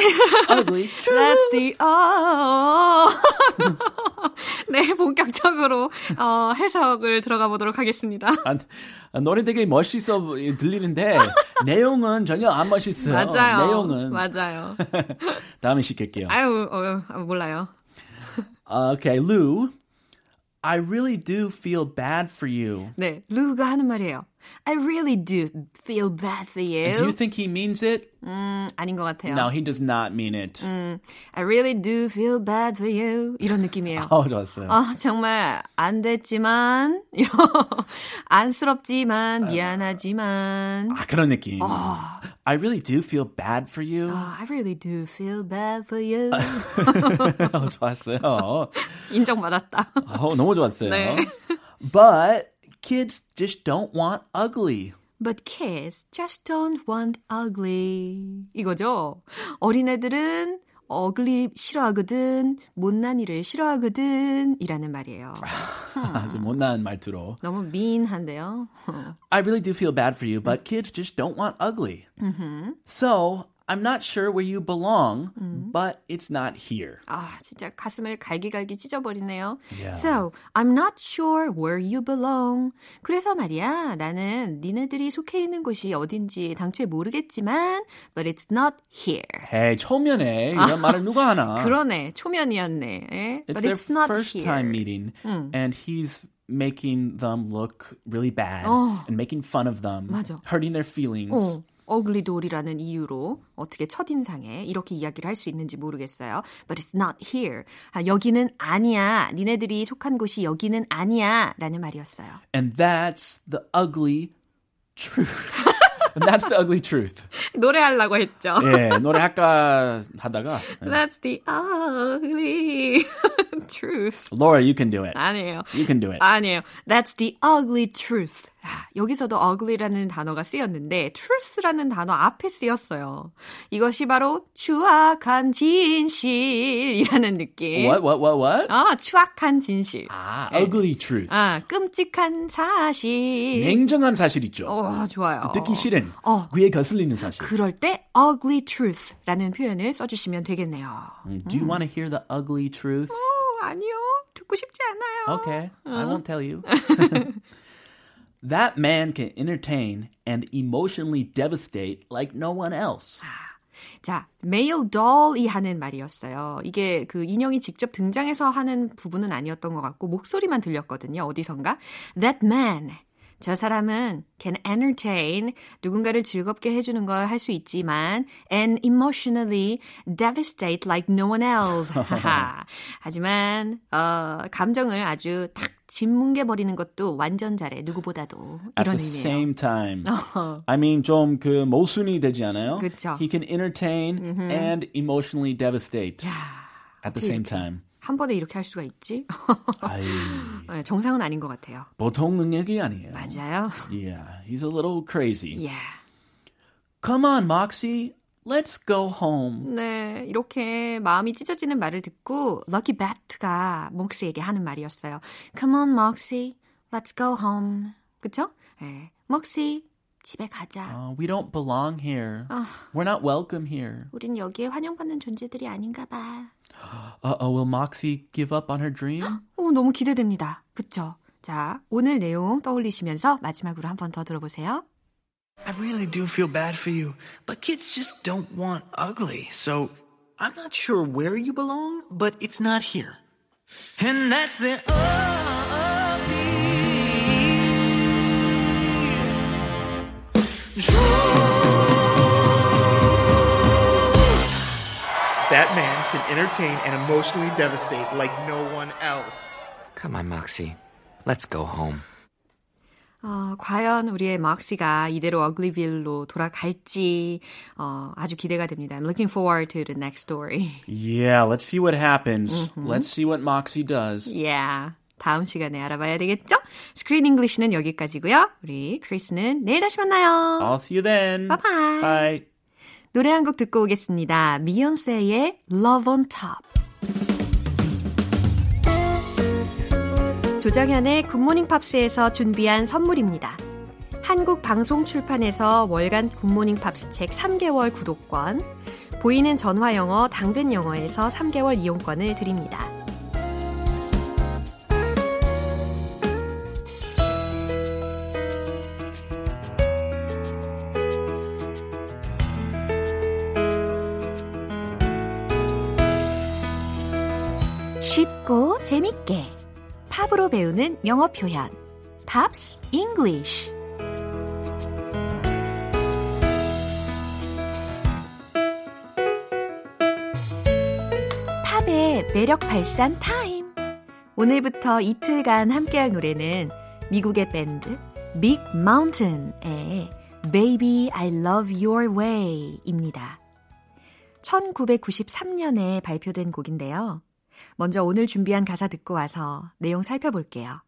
Ugly 0.50 0.90
truth. 1.02 1.10
That's 1.18 1.52
the 1.52 1.76
oh. 1.82 3.14
네, 4.70 4.94
본격적으로 4.94 5.92
어, 6.18 6.52
해석을 6.58 7.22
들어가 7.22 7.48
보도록 7.48 7.78
하겠습니다. 7.78 8.30
아, 8.46 8.56
아, 9.14 9.20
노래 9.20 9.44
되게 9.44 9.66
멋있어 9.66 10.20
들리는데 10.58 11.18
내용은 11.66 12.26
전혀 12.26 12.50
안 12.50 12.70
멋있어요. 12.70 13.14
맞아요. 13.14 13.66
내용은 13.68 14.12
맞아요. 14.12 14.76
다음에 15.61 15.83
시킬게요. 15.83 16.29
아유, 16.31 16.69
어, 16.71 17.03
어, 17.15 17.19
몰라요. 17.25 17.69
Okay, 18.71 19.19
Lou. 19.19 19.71
I 20.63 20.79
really 20.79 21.17
do 21.17 21.49
feel 21.49 21.85
bad 21.87 22.31
for 22.31 22.49
you. 22.51 22.91
네, 22.97 23.23
루가 23.29 23.65
하는 23.65 23.87
말이에요. 23.87 24.25
I 24.65 24.73
really 24.75 25.17
do 25.17 25.51
feel 25.85 26.09
bad 26.09 26.49
for 26.49 26.61
you. 26.61 26.97
Do 26.97 27.05
you 27.05 27.13
think 27.13 27.35
he 27.35 27.49
means 27.49 27.83
it? 27.83 28.11
음, 28.25 28.69
아닌 28.77 28.97
것 28.97 29.05
같아요. 29.05 29.35
No, 29.35 29.49
he 29.51 29.61
does 29.61 29.81
not 29.81 30.13
mean 30.15 30.35
it. 30.35 30.63
I 30.65 31.43
really 31.43 31.75
do 31.75 32.09
feel 32.09 32.39
bad 32.43 32.77
for 32.77 32.89
you. 32.89 33.37
이런 33.41 33.61
느낌이에요. 33.61 34.07
어, 34.11 34.27
좋았어요. 34.27 34.69
아, 34.71 34.95
정말 34.97 35.63
안 35.77 36.01
됐지만, 36.01 37.03
이런, 37.13 37.31
안쓰럽지만, 38.27 39.49
미안하지만. 39.49 40.91
아, 40.97 41.07
그런 41.07 41.29
느낌. 41.29 41.61
I 41.63 42.55
really 42.57 42.81
do 42.81 43.01
feel 43.01 43.27
bad 43.27 43.69
for 43.71 43.85
you. 43.85 44.09
아, 44.11 44.37
I 44.41 44.47
really 44.49 44.75
do 44.75 45.03
feel 45.03 45.43
bad 45.43 45.85
for 45.87 46.03
you. 46.03 46.31
어, 47.53 47.69
좋았어요. 47.69 48.19
인정받았다. 49.13 49.93
어, 50.19 50.35
너무 50.35 50.55
좋았어요. 50.55 50.91
네. 50.91 51.17
But 51.81 52.49
kids 52.83 53.23
just 53.35 53.65
don't 53.65 53.93
want 53.95 54.23
ugly. 54.35 54.95
But 55.21 55.45
kids 55.45 56.05
just 56.13 56.45
don't 56.45 56.87
want 56.89 57.21
ugly. 57.29 58.47
이거죠. 58.55 59.23
어린애들은 59.59 60.61
ugly 60.91 61.51
싫어하거든, 61.55 62.57
못난 62.75 63.21
일을 63.21 63.45
싫어하거든, 63.45 64.57
이라는 64.61 64.91
말이에요. 64.91 65.35
아주 66.15 66.39
못난 66.39 66.83
말투로. 66.83 67.37
너무 67.43 67.65
mean한데요. 67.65 68.69
I 69.29 69.41
really 69.41 69.61
do 69.61 69.73
feel 69.73 69.93
bad 69.93 70.17
for 70.17 70.27
you, 70.27 70.41
but 70.41 70.65
kids 70.65 70.91
just 70.91 71.17
don't 71.17 71.37
want 71.37 71.57
ugly. 71.61 72.07
So 72.87 73.45
I'm 73.71 73.83
not 73.83 74.03
sure 74.03 74.31
where 74.31 74.43
you 74.43 74.63
belong, 74.63 75.31
but 75.37 76.01
it's 76.09 76.31
not 76.31 76.57
here. 76.57 77.01
아, 77.07 77.37
진짜 77.43 77.69
가슴을 77.69 78.17
갈기갈기 78.17 78.79
찢어버리네요. 78.79 79.59
Yeah. 79.79 79.93
So, 79.93 80.33
I'm 80.55 80.73
not 80.73 80.95
sure 80.99 81.51
where 81.53 81.77
you 81.79 82.01
belong. 82.01 82.73
그래서 83.03 83.35
말이야, 83.35 83.97
나는 83.97 84.63
니네들이 84.63 85.11
속해 85.11 85.43
있는 85.43 85.63
곳이 85.63 85.93
어딘지 85.93 86.55
당초에 86.57 86.87
모르겠지만, 86.87 87.83
but 88.15 88.27
it's 88.27 88.51
not 88.51 88.77
here. 88.91 89.21
Hey, 89.53 89.77
초면에 89.77 90.53
이런 90.53 90.81
말을 90.81 91.05
누가 91.05 91.29
하나? 91.29 91.63
그러네, 91.63 92.13
초면이었네. 92.13 93.07
예? 93.13 93.45
It's 93.47 93.53
but 93.53 93.63
their 93.63 93.75
it's 93.75 93.91
not 93.91 94.07
first 94.09 94.33
here. 94.33 94.47
time 94.47 94.71
meeting, 94.71 95.13
and 95.53 95.77
he's 95.77 96.27
making 96.49 97.19
them 97.19 97.51
look 97.53 97.95
really 98.07 98.31
bad 98.31 98.65
어. 98.65 99.05
and 99.07 99.15
making 99.19 99.43
fun 99.43 99.67
of 99.69 99.83
them, 99.83 100.09
맞아. 100.09 100.41
hurting 100.47 100.73
their 100.73 100.89
feelings. 100.89 101.37
어, 101.37 101.63
어글리 101.86 102.24
돌이라는 102.24 102.80
이유로 102.80 103.44
어떻게 103.56 103.86
첫인상에 103.86 104.64
이렇게 104.66 104.96
이야기를 104.96 105.28
할 105.28 105.36
수 105.36 105.50
있는지 105.50 105.78
모르겠어요. 105.78 106.44
But 106.68 106.82
it's 106.82 106.94
not 106.96 107.18
here. 107.24 107.64
아, 107.92 108.06
여기는 108.06 108.50
아니야. 108.58 109.32
니네들이 109.34 109.84
속한 109.86 110.18
곳이 110.18 110.44
여기는 110.44 110.86
아니야. 110.90 111.54
라는 111.58 111.82
말이었어요. 111.82 112.28
And 112.56 112.76
that's 112.78 113.40
the 113.50 113.64
ugly 113.76 114.32
truth. 114.96 115.30
and 116.16 116.26
that's 116.30 116.48
the 116.48 116.56
ugly 116.60 116.80
truth. 116.82 117.24
노래하려고 117.56 118.18
했죠. 118.18 118.58
예, 118.64 118.90
노래 119.00 119.20
아까 119.22 120.04
하다가 120.20 120.62
예. 120.84 120.86
That's 120.86 121.20
the 121.22 121.42
ugly 121.48 123.06
truth. 123.68 124.30
Laura, 124.32 124.62
you 124.62 124.74
can 124.78 124.90
do 124.90 125.04
it. 125.04 125.14
아니에요. 125.16 125.64
You 125.74 125.86
can 125.86 126.00
do 126.00 126.12
it. 126.12 126.20
아니에요. 126.22 126.62
That's 126.88 127.16
the 127.18 127.38
ugly 127.42 127.88
truth. 127.88 128.50
아, 128.64 128.88
여기서도 128.96 129.38
ugly라는 129.38 130.08
단어가 130.08 130.42
쓰였는데 130.44 131.12
truth라는 131.14 131.90
단어 131.90 132.14
앞에 132.14 132.48
쓰였어요. 132.48 133.34
이것이 133.72 134.06
바로 134.06 134.46
추악한 134.54 135.52
진실이라는 135.52 137.38
느낌. 137.38 137.86
What? 137.86 138.02
What? 138.02 138.22
What? 138.24 138.38
What? 138.40 138.68
아, 138.70 138.96
추악한 138.96 139.60
진실. 139.60 140.08
아, 140.10 140.50
ugly 140.54 140.96
truth. 140.96 141.28
아, 141.30 141.60
끔찍한 141.68 142.48
사실. 142.48 143.62
냉정한 143.62 144.16
사실 144.16 144.46
있죠. 144.46 144.68
어, 144.68 145.08
좋아요. 145.08 145.52
듣기 145.54 145.76
싫은 145.76 146.12
어. 146.24 146.48
귀에 146.56 146.70
거슬리는 146.70 147.16
사실. 147.18 147.44
그럴 147.44 147.74
때 147.80 148.06
ugly 148.18 148.62
truth라는 148.62 149.52
표현을 149.52 149.92
써 149.94 150.08
주시면 150.08 150.44
되겠네요. 150.44 150.88
Do 151.50 151.60
you 151.60 151.70
want 151.70 151.86
to 151.86 151.88
hear 151.88 152.10
the 152.10 152.22
ugly 152.32 152.70
truth? 152.70 153.12
어, 153.12 153.66
아니요. 153.66 153.92
듣고 154.34 154.56
싶지 154.56 154.78
않아요. 154.90 155.40
Okay, 155.40 155.70
I 155.86 156.06
won't 156.06 156.24
tell 156.26 156.40
you. 156.42 156.62
that 158.44 158.78
man 158.78 159.14
can 159.14 159.32
entertain 159.38 160.10
and 160.26 160.46
emotionally 160.54 161.24
devastate 161.24 162.06
like 162.10 162.36
no 162.36 162.52
one 162.52 162.74
else. 162.74 163.22
자, 164.02 164.28
male 164.44 164.90
doll이 164.90 165.48
하는 165.48 165.80
말이었어요. 165.80 166.60
이게 166.64 167.06
그 167.06 167.24
인형이 167.24 167.60
직접 167.60 167.92
등장해서 167.92 168.50
하는 168.50 168.90
부분은 168.90 169.32
아니었던 169.32 169.74
것 169.74 169.82
같고 169.82 170.08
목소리만 170.08 170.62
들렸거든요. 170.62 171.24
어디선가. 171.24 171.80
That 172.20 172.40
man. 172.44 172.92
저 173.44 173.56
사람은 173.56 174.24
can 174.40 174.56
entertain 174.66 175.52
누군가를 175.84 176.24
즐겁게 176.24 176.72
해주는 176.76 177.06
걸 177.06 177.28
할 177.28 177.38
수 177.40 177.52
있지만 177.52 178.26
and 178.52 178.80
emotionally 178.86 179.80
devastate 180.08 180.88
like 180.90 181.14
no 181.14 181.28
one 181.30 181.44
else. 181.44 181.92
하지만 183.02 183.80
어, 183.92 184.40
감정을 184.52 185.02
아주 185.02 185.50
탁 185.54 185.70
짓뭉개 185.88 186.46
버리는 186.46 186.74
것도 186.76 187.18
완전 187.18 187.58
잘해 187.58 187.82
누구보다도 187.84 188.60
At 188.80 188.82
이런 188.82 188.98
the 188.98 189.08
의미예요. 189.08 189.20
same 189.20 189.54
time. 189.54 190.04
I 190.66 190.76
mean 190.78 191.04
좀 191.04 191.38
그 191.38 191.66
모순이 191.66 192.20
되지 192.20 192.44
않아요? 192.46 192.78
그쵸. 192.80 193.18
He 193.20 193.28
can 193.30 193.44
entertain 193.44 194.18
and 194.50 194.88
emotionally 194.96 195.54
devastate 195.56 196.26
at 197.06 197.14
the 197.14 197.22
same 197.22 197.44
time. 197.44 197.82
한 198.04 198.18
번에 198.18 198.34
이렇게 198.34 198.56
할 198.56 198.66
수가 198.66 198.84
있지? 198.84 199.26
네, 200.68 200.84
정상은 200.84 201.22
아닌 201.22 201.40
것 201.40 201.48
같아요. 201.48 201.86
보통 201.98 202.36
능력이 202.36 202.82
아니에요. 202.82 203.14
맞아요. 203.14 203.72
Yeah, 203.90 204.44
he's 204.46 204.62
a 204.64 204.68
little 204.70 205.04
crazy. 205.10 205.56
Yeah. 205.56 205.80
Come 207.02 207.26
on, 207.26 207.46
Moxie. 207.46 208.16
Let's 208.46 208.78
go 208.78 209.08
home. 209.08 209.74
네, 209.74 210.26
이렇게 210.28 211.00
마음이 211.00 211.32
찢어지는 211.32 211.80
말을 211.80 212.02
듣고 212.02 212.64
Lucky 212.68 212.98
Bat가 212.98 213.90
몽크스에게 213.94 214.42
하는 214.42 214.66
말이었어요. 214.66 215.22
Come 215.58 215.74
on, 215.74 215.92
Moxie. 215.92 216.58
Let's 216.92 217.16
go 217.16 217.38
home. 217.42 217.94
그쵸? 218.20 218.52
네. 218.82 219.12
Moxie, 219.30 219.84
집에 220.23 220.47
가자. 220.47 220.83
Uh, 220.95 221.15
we 221.19 221.27
don't 221.27 221.51
belong 221.53 221.99
here. 222.03 222.47
We're 222.93 223.05
not 223.09 223.23
welcome 223.23 223.67
here. 223.67 224.07
우린 224.13 224.37
여기에 224.37 224.67
환영받는 224.67 225.21
존재들이 225.21 225.67
아닌가 225.69 226.05
봐. 226.05 226.51
Uh-oh, 227.25 227.51
will 227.51 227.67
Moxie 227.67 228.27
give 228.33 228.55
up 228.55 228.71
on 228.71 228.81
her 228.81 228.93
dream? 228.93 229.41
오, 229.57 229.71
너무 229.71 229.91
기대됩니다. 229.93 230.63
그쵸? 230.75 231.17
자, 231.41 231.81
오늘 231.89 232.19
내용 232.19 232.61
떠올리시면서 232.61 233.39
마지막으로 233.43 233.89
한 233.89 233.97
번 233.97 234.11
더 234.13 234.23
들어보세요. 234.25 234.85
I 235.65 235.73
really 235.79 236.07
do 236.07 236.25
feel 236.25 236.47
bad 236.51 236.77
for 236.77 236.91
you, 236.95 237.15
but 237.47 237.61
kids 237.61 237.93
just 237.95 238.23
don't 238.23 238.47
want 238.57 238.85
ugly, 238.97 239.49
so 239.51 239.89
I'm 240.39 240.55
not 240.55 240.73
sure 240.75 241.03
where 241.03 241.37
you 241.37 241.53
belong, 241.53 242.03
but 242.11 242.35
it's 242.41 242.61
not 242.61 242.95
here. 242.95 243.17
And 244.01 244.31
that's 244.31 244.59
the 244.59 244.79
That 255.53 255.73
man 255.75 255.97
can 256.11 256.21
entertain 256.31 256.77
and 256.85 256.95
emotionally 256.95 257.51
devastate 257.57 258.07
like 258.17 258.33
no 258.47 258.65
one 258.75 258.93
else. 259.01 259.63
Come 259.95 260.15
on, 260.15 260.29
Moxie. 260.29 260.77
Let's 261.25 261.47
go 261.49 261.65
home. 261.65 262.03
어, 263.23 263.57
과연 263.59 264.09
우리의 264.09 264.39
막시가 264.39 265.09
이대로 265.09 265.43
어글리빌로 265.43 266.27
돌아갈지 266.27 267.41
어, 267.77 268.13
아주 268.15 268.37
기대가 268.37 268.67
됩니다. 268.67 268.97
I'm 268.97 269.03
looking 269.05 269.29
forward 269.29 269.71
to 269.73 269.85
the 269.85 269.99
next 269.99 270.21
story. 270.21 270.71
Yeah, 270.87 271.43
let's 271.43 271.65
see 271.65 271.81
what 271.81 271.95
happens. 271.99 272.71
Let's 272.77 273.09
see 273.09 273.25
what 273.25 273.43
Moxie 273.43 273.83
does. 273.85 274.33
Yeah. 274.33 274.93
다음 275.19 275.47
시간에 275.47 275.81
알아봐야 275.83 276.17
되겠죠? 276.19 276.57
스크린 276.95 277.27
잉글리시는 277.27 277.73
여기까지고요. 277.73 278.51
우리 278.63 279.01
크리스는 279.01 279.65
내일 279.65 279.81
다시 279.81 279.97
만나요. 279.97 280.61
I'll 280.63 280.77
see 280.79 280.97
you 280.99 281.03
then. 281.03 281.49
Bye-bye. 281.49 282.01
Bye. 282.01 282.52
노래 283.14 283.30
한 283.30 283.44
곡 283.44 283.58
듣고 283.58 283.84
오겠습니다. 283.84 284.58
비욘세의 284.64 285.60
Love 285.72 286.12
on 286.12 286.26
Top. 286.30 286.64
조정현의 290.62 291.28
굿모닝 291.28 291.68
팝스에서 291.68 292.32
준비한 292.32 292.88
선물입니다. 292.88 293.56
한국 294.24 294.64
방송 294.64 295.06
출판에서 295.06 295.86
월간 295.92 296.30
굿모닝 296.30 296.76
팝스 296.76 297.12
책 297.12 297.30
3개월 297.30 297.94
구독권, 297.94 298.62
보이는 299.22 299.58
전화 299.58 299.94
영어 299.96 300.28
당근 300.28 300.74
영어에서 300.74 301.28
3개월 301.28 301.78
이용권을 301.78 302.34
드립니다. 302.34 302.90
재밌게 318.94 319.46
팝으로 320.08 320.50
배우는 320.50 321.00
영어 321.04 321.26
표현 321.26 321.68
Pops 322.28 322.80
English 322.92 323.72
팝의 331.66 332.28
매력 332.36 332.60
발산 332.60 333.18
타임 333.20 333.74
오늘부터 334.36 335.02
이틀간 335.02 335.72
함께할 335.72 336.12
노래는 336.12 336.70
미국의 337.10 337.50
밴드 337.50 337.98
빅 338.40 338.62
마운틴의 338.76 340.12
Baby 340.52 341.10
I 341.12 341.30
Love 341.30 341.84
Your 341.84 342.16
Way입니다. 342.16 343.40
1993년에 344.44 346.04
발표된 346.04 346.52
곡인데요. 346.52 347.24
먼저 347.76 348.04
오늘 348.04 348.28
준비한 348.28 348.66
가사 348.66 348.88
듣고 348.88 349.14
와서 349.14 349.72
내용 349.78 350.02
살펴볼게요. 350.02 350.82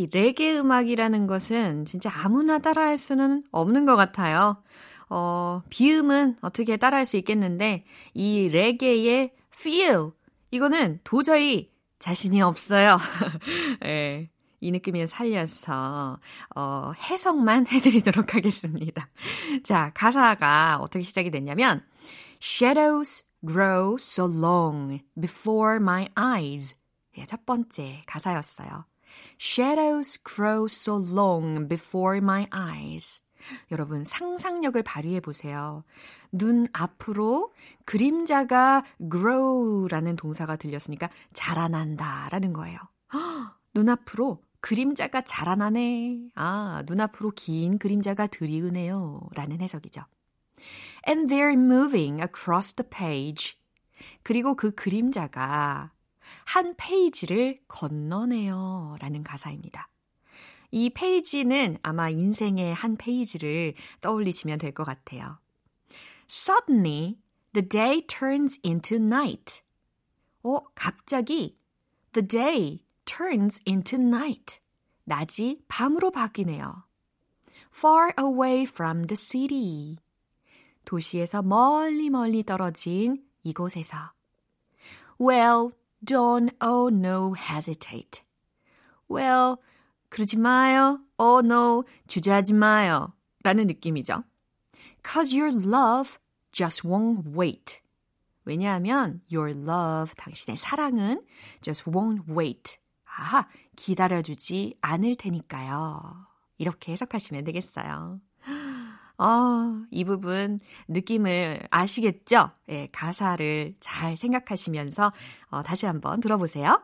이 0.00 0.08
레게 0.10 0.58
음악이라는 0.58 1.26
것은 1.26 1.84
진짜 1.84 2.10
아무나 2.24 2.58
따라할 2.58 2.96
수는 2.96 3.44
없는 3.50 3.84
것 3.84 3.96
같아요. 3.96 4.62
어, 5.10 5.62
비음은 5.68 6.38
어떻게 6.40 6.78
따라할 6.78 7.04
수 7.04 7.18
있겠는데, 7.18 7.84
이 8.14 8.48
레게의 8.48 9.32
feel, 9.54 10.12
이거는 10.50 11.00
도저히 11.04 11.70
자신이 11.98 12.40
없어요. 12.40 12.96
예. 13.84 14.30
이 14.62 14.70
느낌을 14.72 15.06
살려서 15.06 16.18
어, 16.54 16.92
해석만 16.98 17.66
해드리도록 17.72 18.34
하겠습니다. 18.34 19.08
자, 19.64 19.90
가사가 19.94 20.78
어떻게 20.80 21.02
시작이 21.02 21.30
됐냐면 21.30 21.82
Shadows 22.42 23.24
grow 23.46 23.96
so 23.98 24.24
long 24.26 25.00
before 25.18 25.76
my 25.76 26.08
eyes. 26.18 26.74
예, 27.18 27.24
첫 27.24 27.44
번째 27.44 28.02
가사였어요. 28.06 28.89
Shadows 29.40 30.18
grow 30.22 30.66
so 30.66 30.96
long 30.96 31.66
before 31.66 32.18
my 32.18 32.46
eyes. 32.52 33.22
여러분 33.70 34.04
상상력을 34.04 34.82
발휘해 34.82 35.20
보세요. 35.20 35.82
눈 36.30 36.66
앞으로 36.74 37.50
그림자가 37.86 38.84
grow라는 39.10 40.16
동사가 40.16 40.56
들렸으니까 40.56 41.08
자라난다라는 41.32 42.52
거예요. 42.52 42.78
헉, 43.14 43.56
눈앞으로 43.74 44.42
그림자가 44.60 45.22
자라나네. 45.22 46.32
아, 46.34 46.82
눈앞으로 46.86 47.32
긴 47.34 47.78
그림자가 47.78 48.26
들이으네요. 48.26 49.22
라는 49.34 49.62
해석이죠. 49.62 50.02
And 51.08 51.34
they're 51.34 51.54
moving 51.54 52.20
across 52.20 52.74
the 52.74 52.86
page. 52.86 53.56
그리고 54.22 54.54
그 54.54 54.72
그림자가 54.72 55.92
한 56.44 56.74
페이지를 56.76 57.60
건너네요. 57.68 58.96
라는 59.00 59.22
가사입니다. 59.22 59.88
이 60.70 60.90
페이지는 60.90 61.78
아마 61.82 62.08
인생의 62.10 62.74
한 62.74 62.96
페이지를 62.96 63.74
떠올리시면 64.00 64.58
될 64.58 64.72
것 64.72 64.84
같아요. 64.84 65.38
Suddenly, 66.28 67.18
the 67.52 67.68
day 67.68 68.00
turns 68.06 68.58
into 68.64 68.98
night. 68.98 69.62
어, 70.44 70.60
갑자기 70.74 71.58
the 72.12 72.26
day 72.26 72.84
turns 73.04 73.60
into 73.66 73.98
night. 73.98 74.60
낮이 75.04 75.60
밤으로 75.66 76.12
바뀌네요. 76.12 76.84
far 77.76 78.12
away 78.18 78.62
from 78.62 79.06
the 79.06 79.16
city. 79.16 79.96
도시에서 80.84 81.42
멀리 81.42 82.10
멀리 82.10 82.42
떨어진 82.44 83.24
이곳에서. 83.42 84.12
Well, 85.20 85.70
don't, 86.04 86.52
oh 86.60 86.88
no, 86.88 87.34
hesitate. 87.34 88.22
Well, 89.08 89.56
그러지 90.10 90.36
마요. 90.36 91.00
Oh 91.18 91.44
no, 91.44 91.84
주저하지 92.08 92.54
마요. 92.54 93.12
라는 93.42 93.66
느낌이죠. 93.66 94.24
Cause 95.04 95.34
your 95.36 95.50
love 95.52 96.18
just 96.52 96.86
won't 96.86 97.24
wait. 97.36 97.80
왜냐하면 98.44 99.20
your 99.32 99.50
love, 99.50 100.14
당신의 100.16 100.56
사랑은 100.56 101.22
just 101.62 101.90
won't 101.90 102.28
wait. 102.28 102.78
아하, 103.04 103.48
기다려주지 103.76 104.76
않을 104.80 105.16
테니까요. 105.16 106.26
이렇게 106.58 106.92
해석하시면 106.92 107.44
되겠어요. 107.44 108.20
어, 109.20 109.84
이 109.90 110.04
부분 110.04 110.60
느낌을 110.88 111.60
아시겠죠? 111.70 112.52
예, 112.70 112.88
가사를 112.90 113.74
잘 113.78 114.16
생각하시면서 114.16 115.12
어, 115.50 115.62
다시 115.62 115.84
한번 115.84 116.20
들어보세요. 116.20 116.80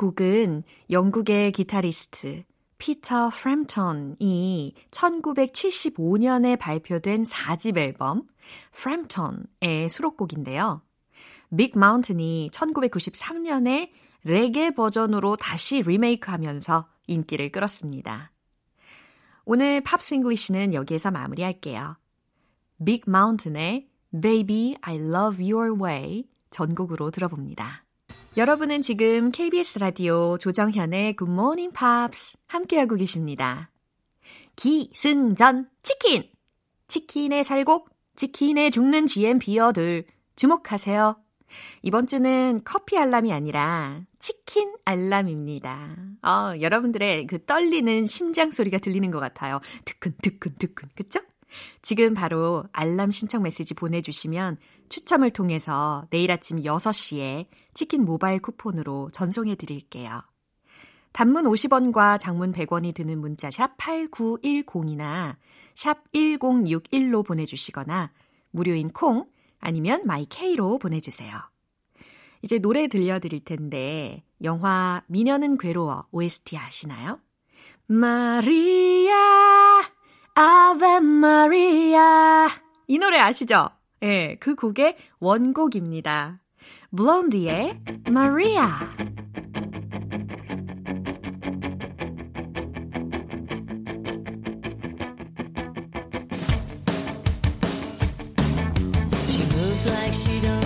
곡은 0.00 0.62
영국의 0.88 1.52
기타리스트 1.52 2.44
피터 2.78 3.28
프램턴이 3.34 4.74
1975년에 4.90 6.58
발표된 6.58 7.26
4집 7.26 7.76
앨범 7.76 8.22
프램턴의 8.72 9.90
수록곡인데요. 9.90 10.80
빅 11.54 11.78
마운틴이 11.78 12.48
1993년에 12.50 13.90
레게 14.24 14.70
버전으로 14.70 15.36
다시 15.36 15.82
리메이크하면서 15.82 16.88
인기를 17.06 17.52
끌었습니다. 17.52 18.32
오늘 19.44 19.82
팝스 19.82 20.14
잉글리시는 20.14 20.72
여기에서 20.72 21.10
마무리할게요. 21.10 21.98
빅 22.86 23.02
마운틴의 23.06 23.90
Baby 24.18 24.76
I 24.80 24.96
Love 24.96 25.52
Your 25.52 25.78
Way 25.78 26.24
전곡으로 26.48 27.10
들어봅니다. 27.10 27.84
여러분은 28.36 28.82
지금 28.82 29.32
KBS 29.32 29.80
라디오 29.80 30.38
조정현의 30.38 31.16
Good 31.16 31.32
Morning 31.32 31.74
Pops 31.76 32.36
함께하고 32.46 32.94
계십니다. 32.94 33.72
기승전 34.54 35.68
치킨! 35.82 36.30
치킨에 36.86 37.42
살고 37.42 37.88
치킨에 38.14 38.70
죽는 38.70 39.08
GMP어들 39.08 40.04
주목하세요. 40.36 41.16
이번 41.82 42.06
주는 42.06 42.60
커피 42.64 42.96
알람이 42.98 43.32
아니라 43.32 44.02
치킨 44.20 44.74
알람입니다. 44.84 45.96
어, 46.22 46.52
여러분들의 46.60 47.26
그 47.26 47.44
떨리는 47.44 48.06
심장 48.06 48.52
소리가 48.52 48.78
들리는 48.78 49.10
것 49.10 49.18
같아요. 49.18 49.58
뜨끈뜨끈뜨끈, 49.84 50.90
그쵸? 50.94 51.18
지금 51.82 52.14
바로 52.14 52.62
알람 52.70 53.10
신청 53.10 53.42
메시지 53.42 53.74
보내주시면 53.74 54.58
추첨을 54.90 55.30
통해서 55.30 56.04
내일 56.10 56.30
아침 56.30 56.60
6시에 56.62 57.46
치킨 57.72 58.04
모바일 58.04 58.40
쿠폰으로 58.40 59.08
전송해 59.12 59.54
드릴게요. 59.54 60.22
단문 61.12 61.44
50원과 61.44 62.20
장문 62.20 62.52
100원이 62.52 62.94
드는 62.94 63.18
문자 63.18 63.50
샵 63.50 63.76
8910이나 63.78 65.36
샵 65.74 66.12
1061로 66.12 67.24
보내주시거나 67.24 68.12
무료인 68.50 68.90
콩 68.90 69.26
아니면 69.60 70.02
마이케이로 70.04 70.78
보내주세요. 70.78 71.38
이제 72.42 72.58
노래 72.58 72.86
들려드릴 72.88 73.44
텐데 73.44 74.24
영화 74.42 75.02
미녀는 75.06 75.58
괴로워 75.58 76.06
OST 76.10 76.56
아시나요? 76.56 77.20
마리아 77.86 79.14
아베 80.34 81.00
마리아 81.00 82.48
이 82.86 82.98
노래 82.98 83.18
아시죠? 83.18 83.79
예, 84.02 84.06
네, 84.06 84.36
그 84.40 84.54
곡의 84.54 84.96
원곡입니다. 85.20 86.40
블론디의 86.96 87.80
마리아 88.10 88.66
moves 99.60 99.86
like 99.86 100.14
she 100.14 100.40
don't 100.40 100.59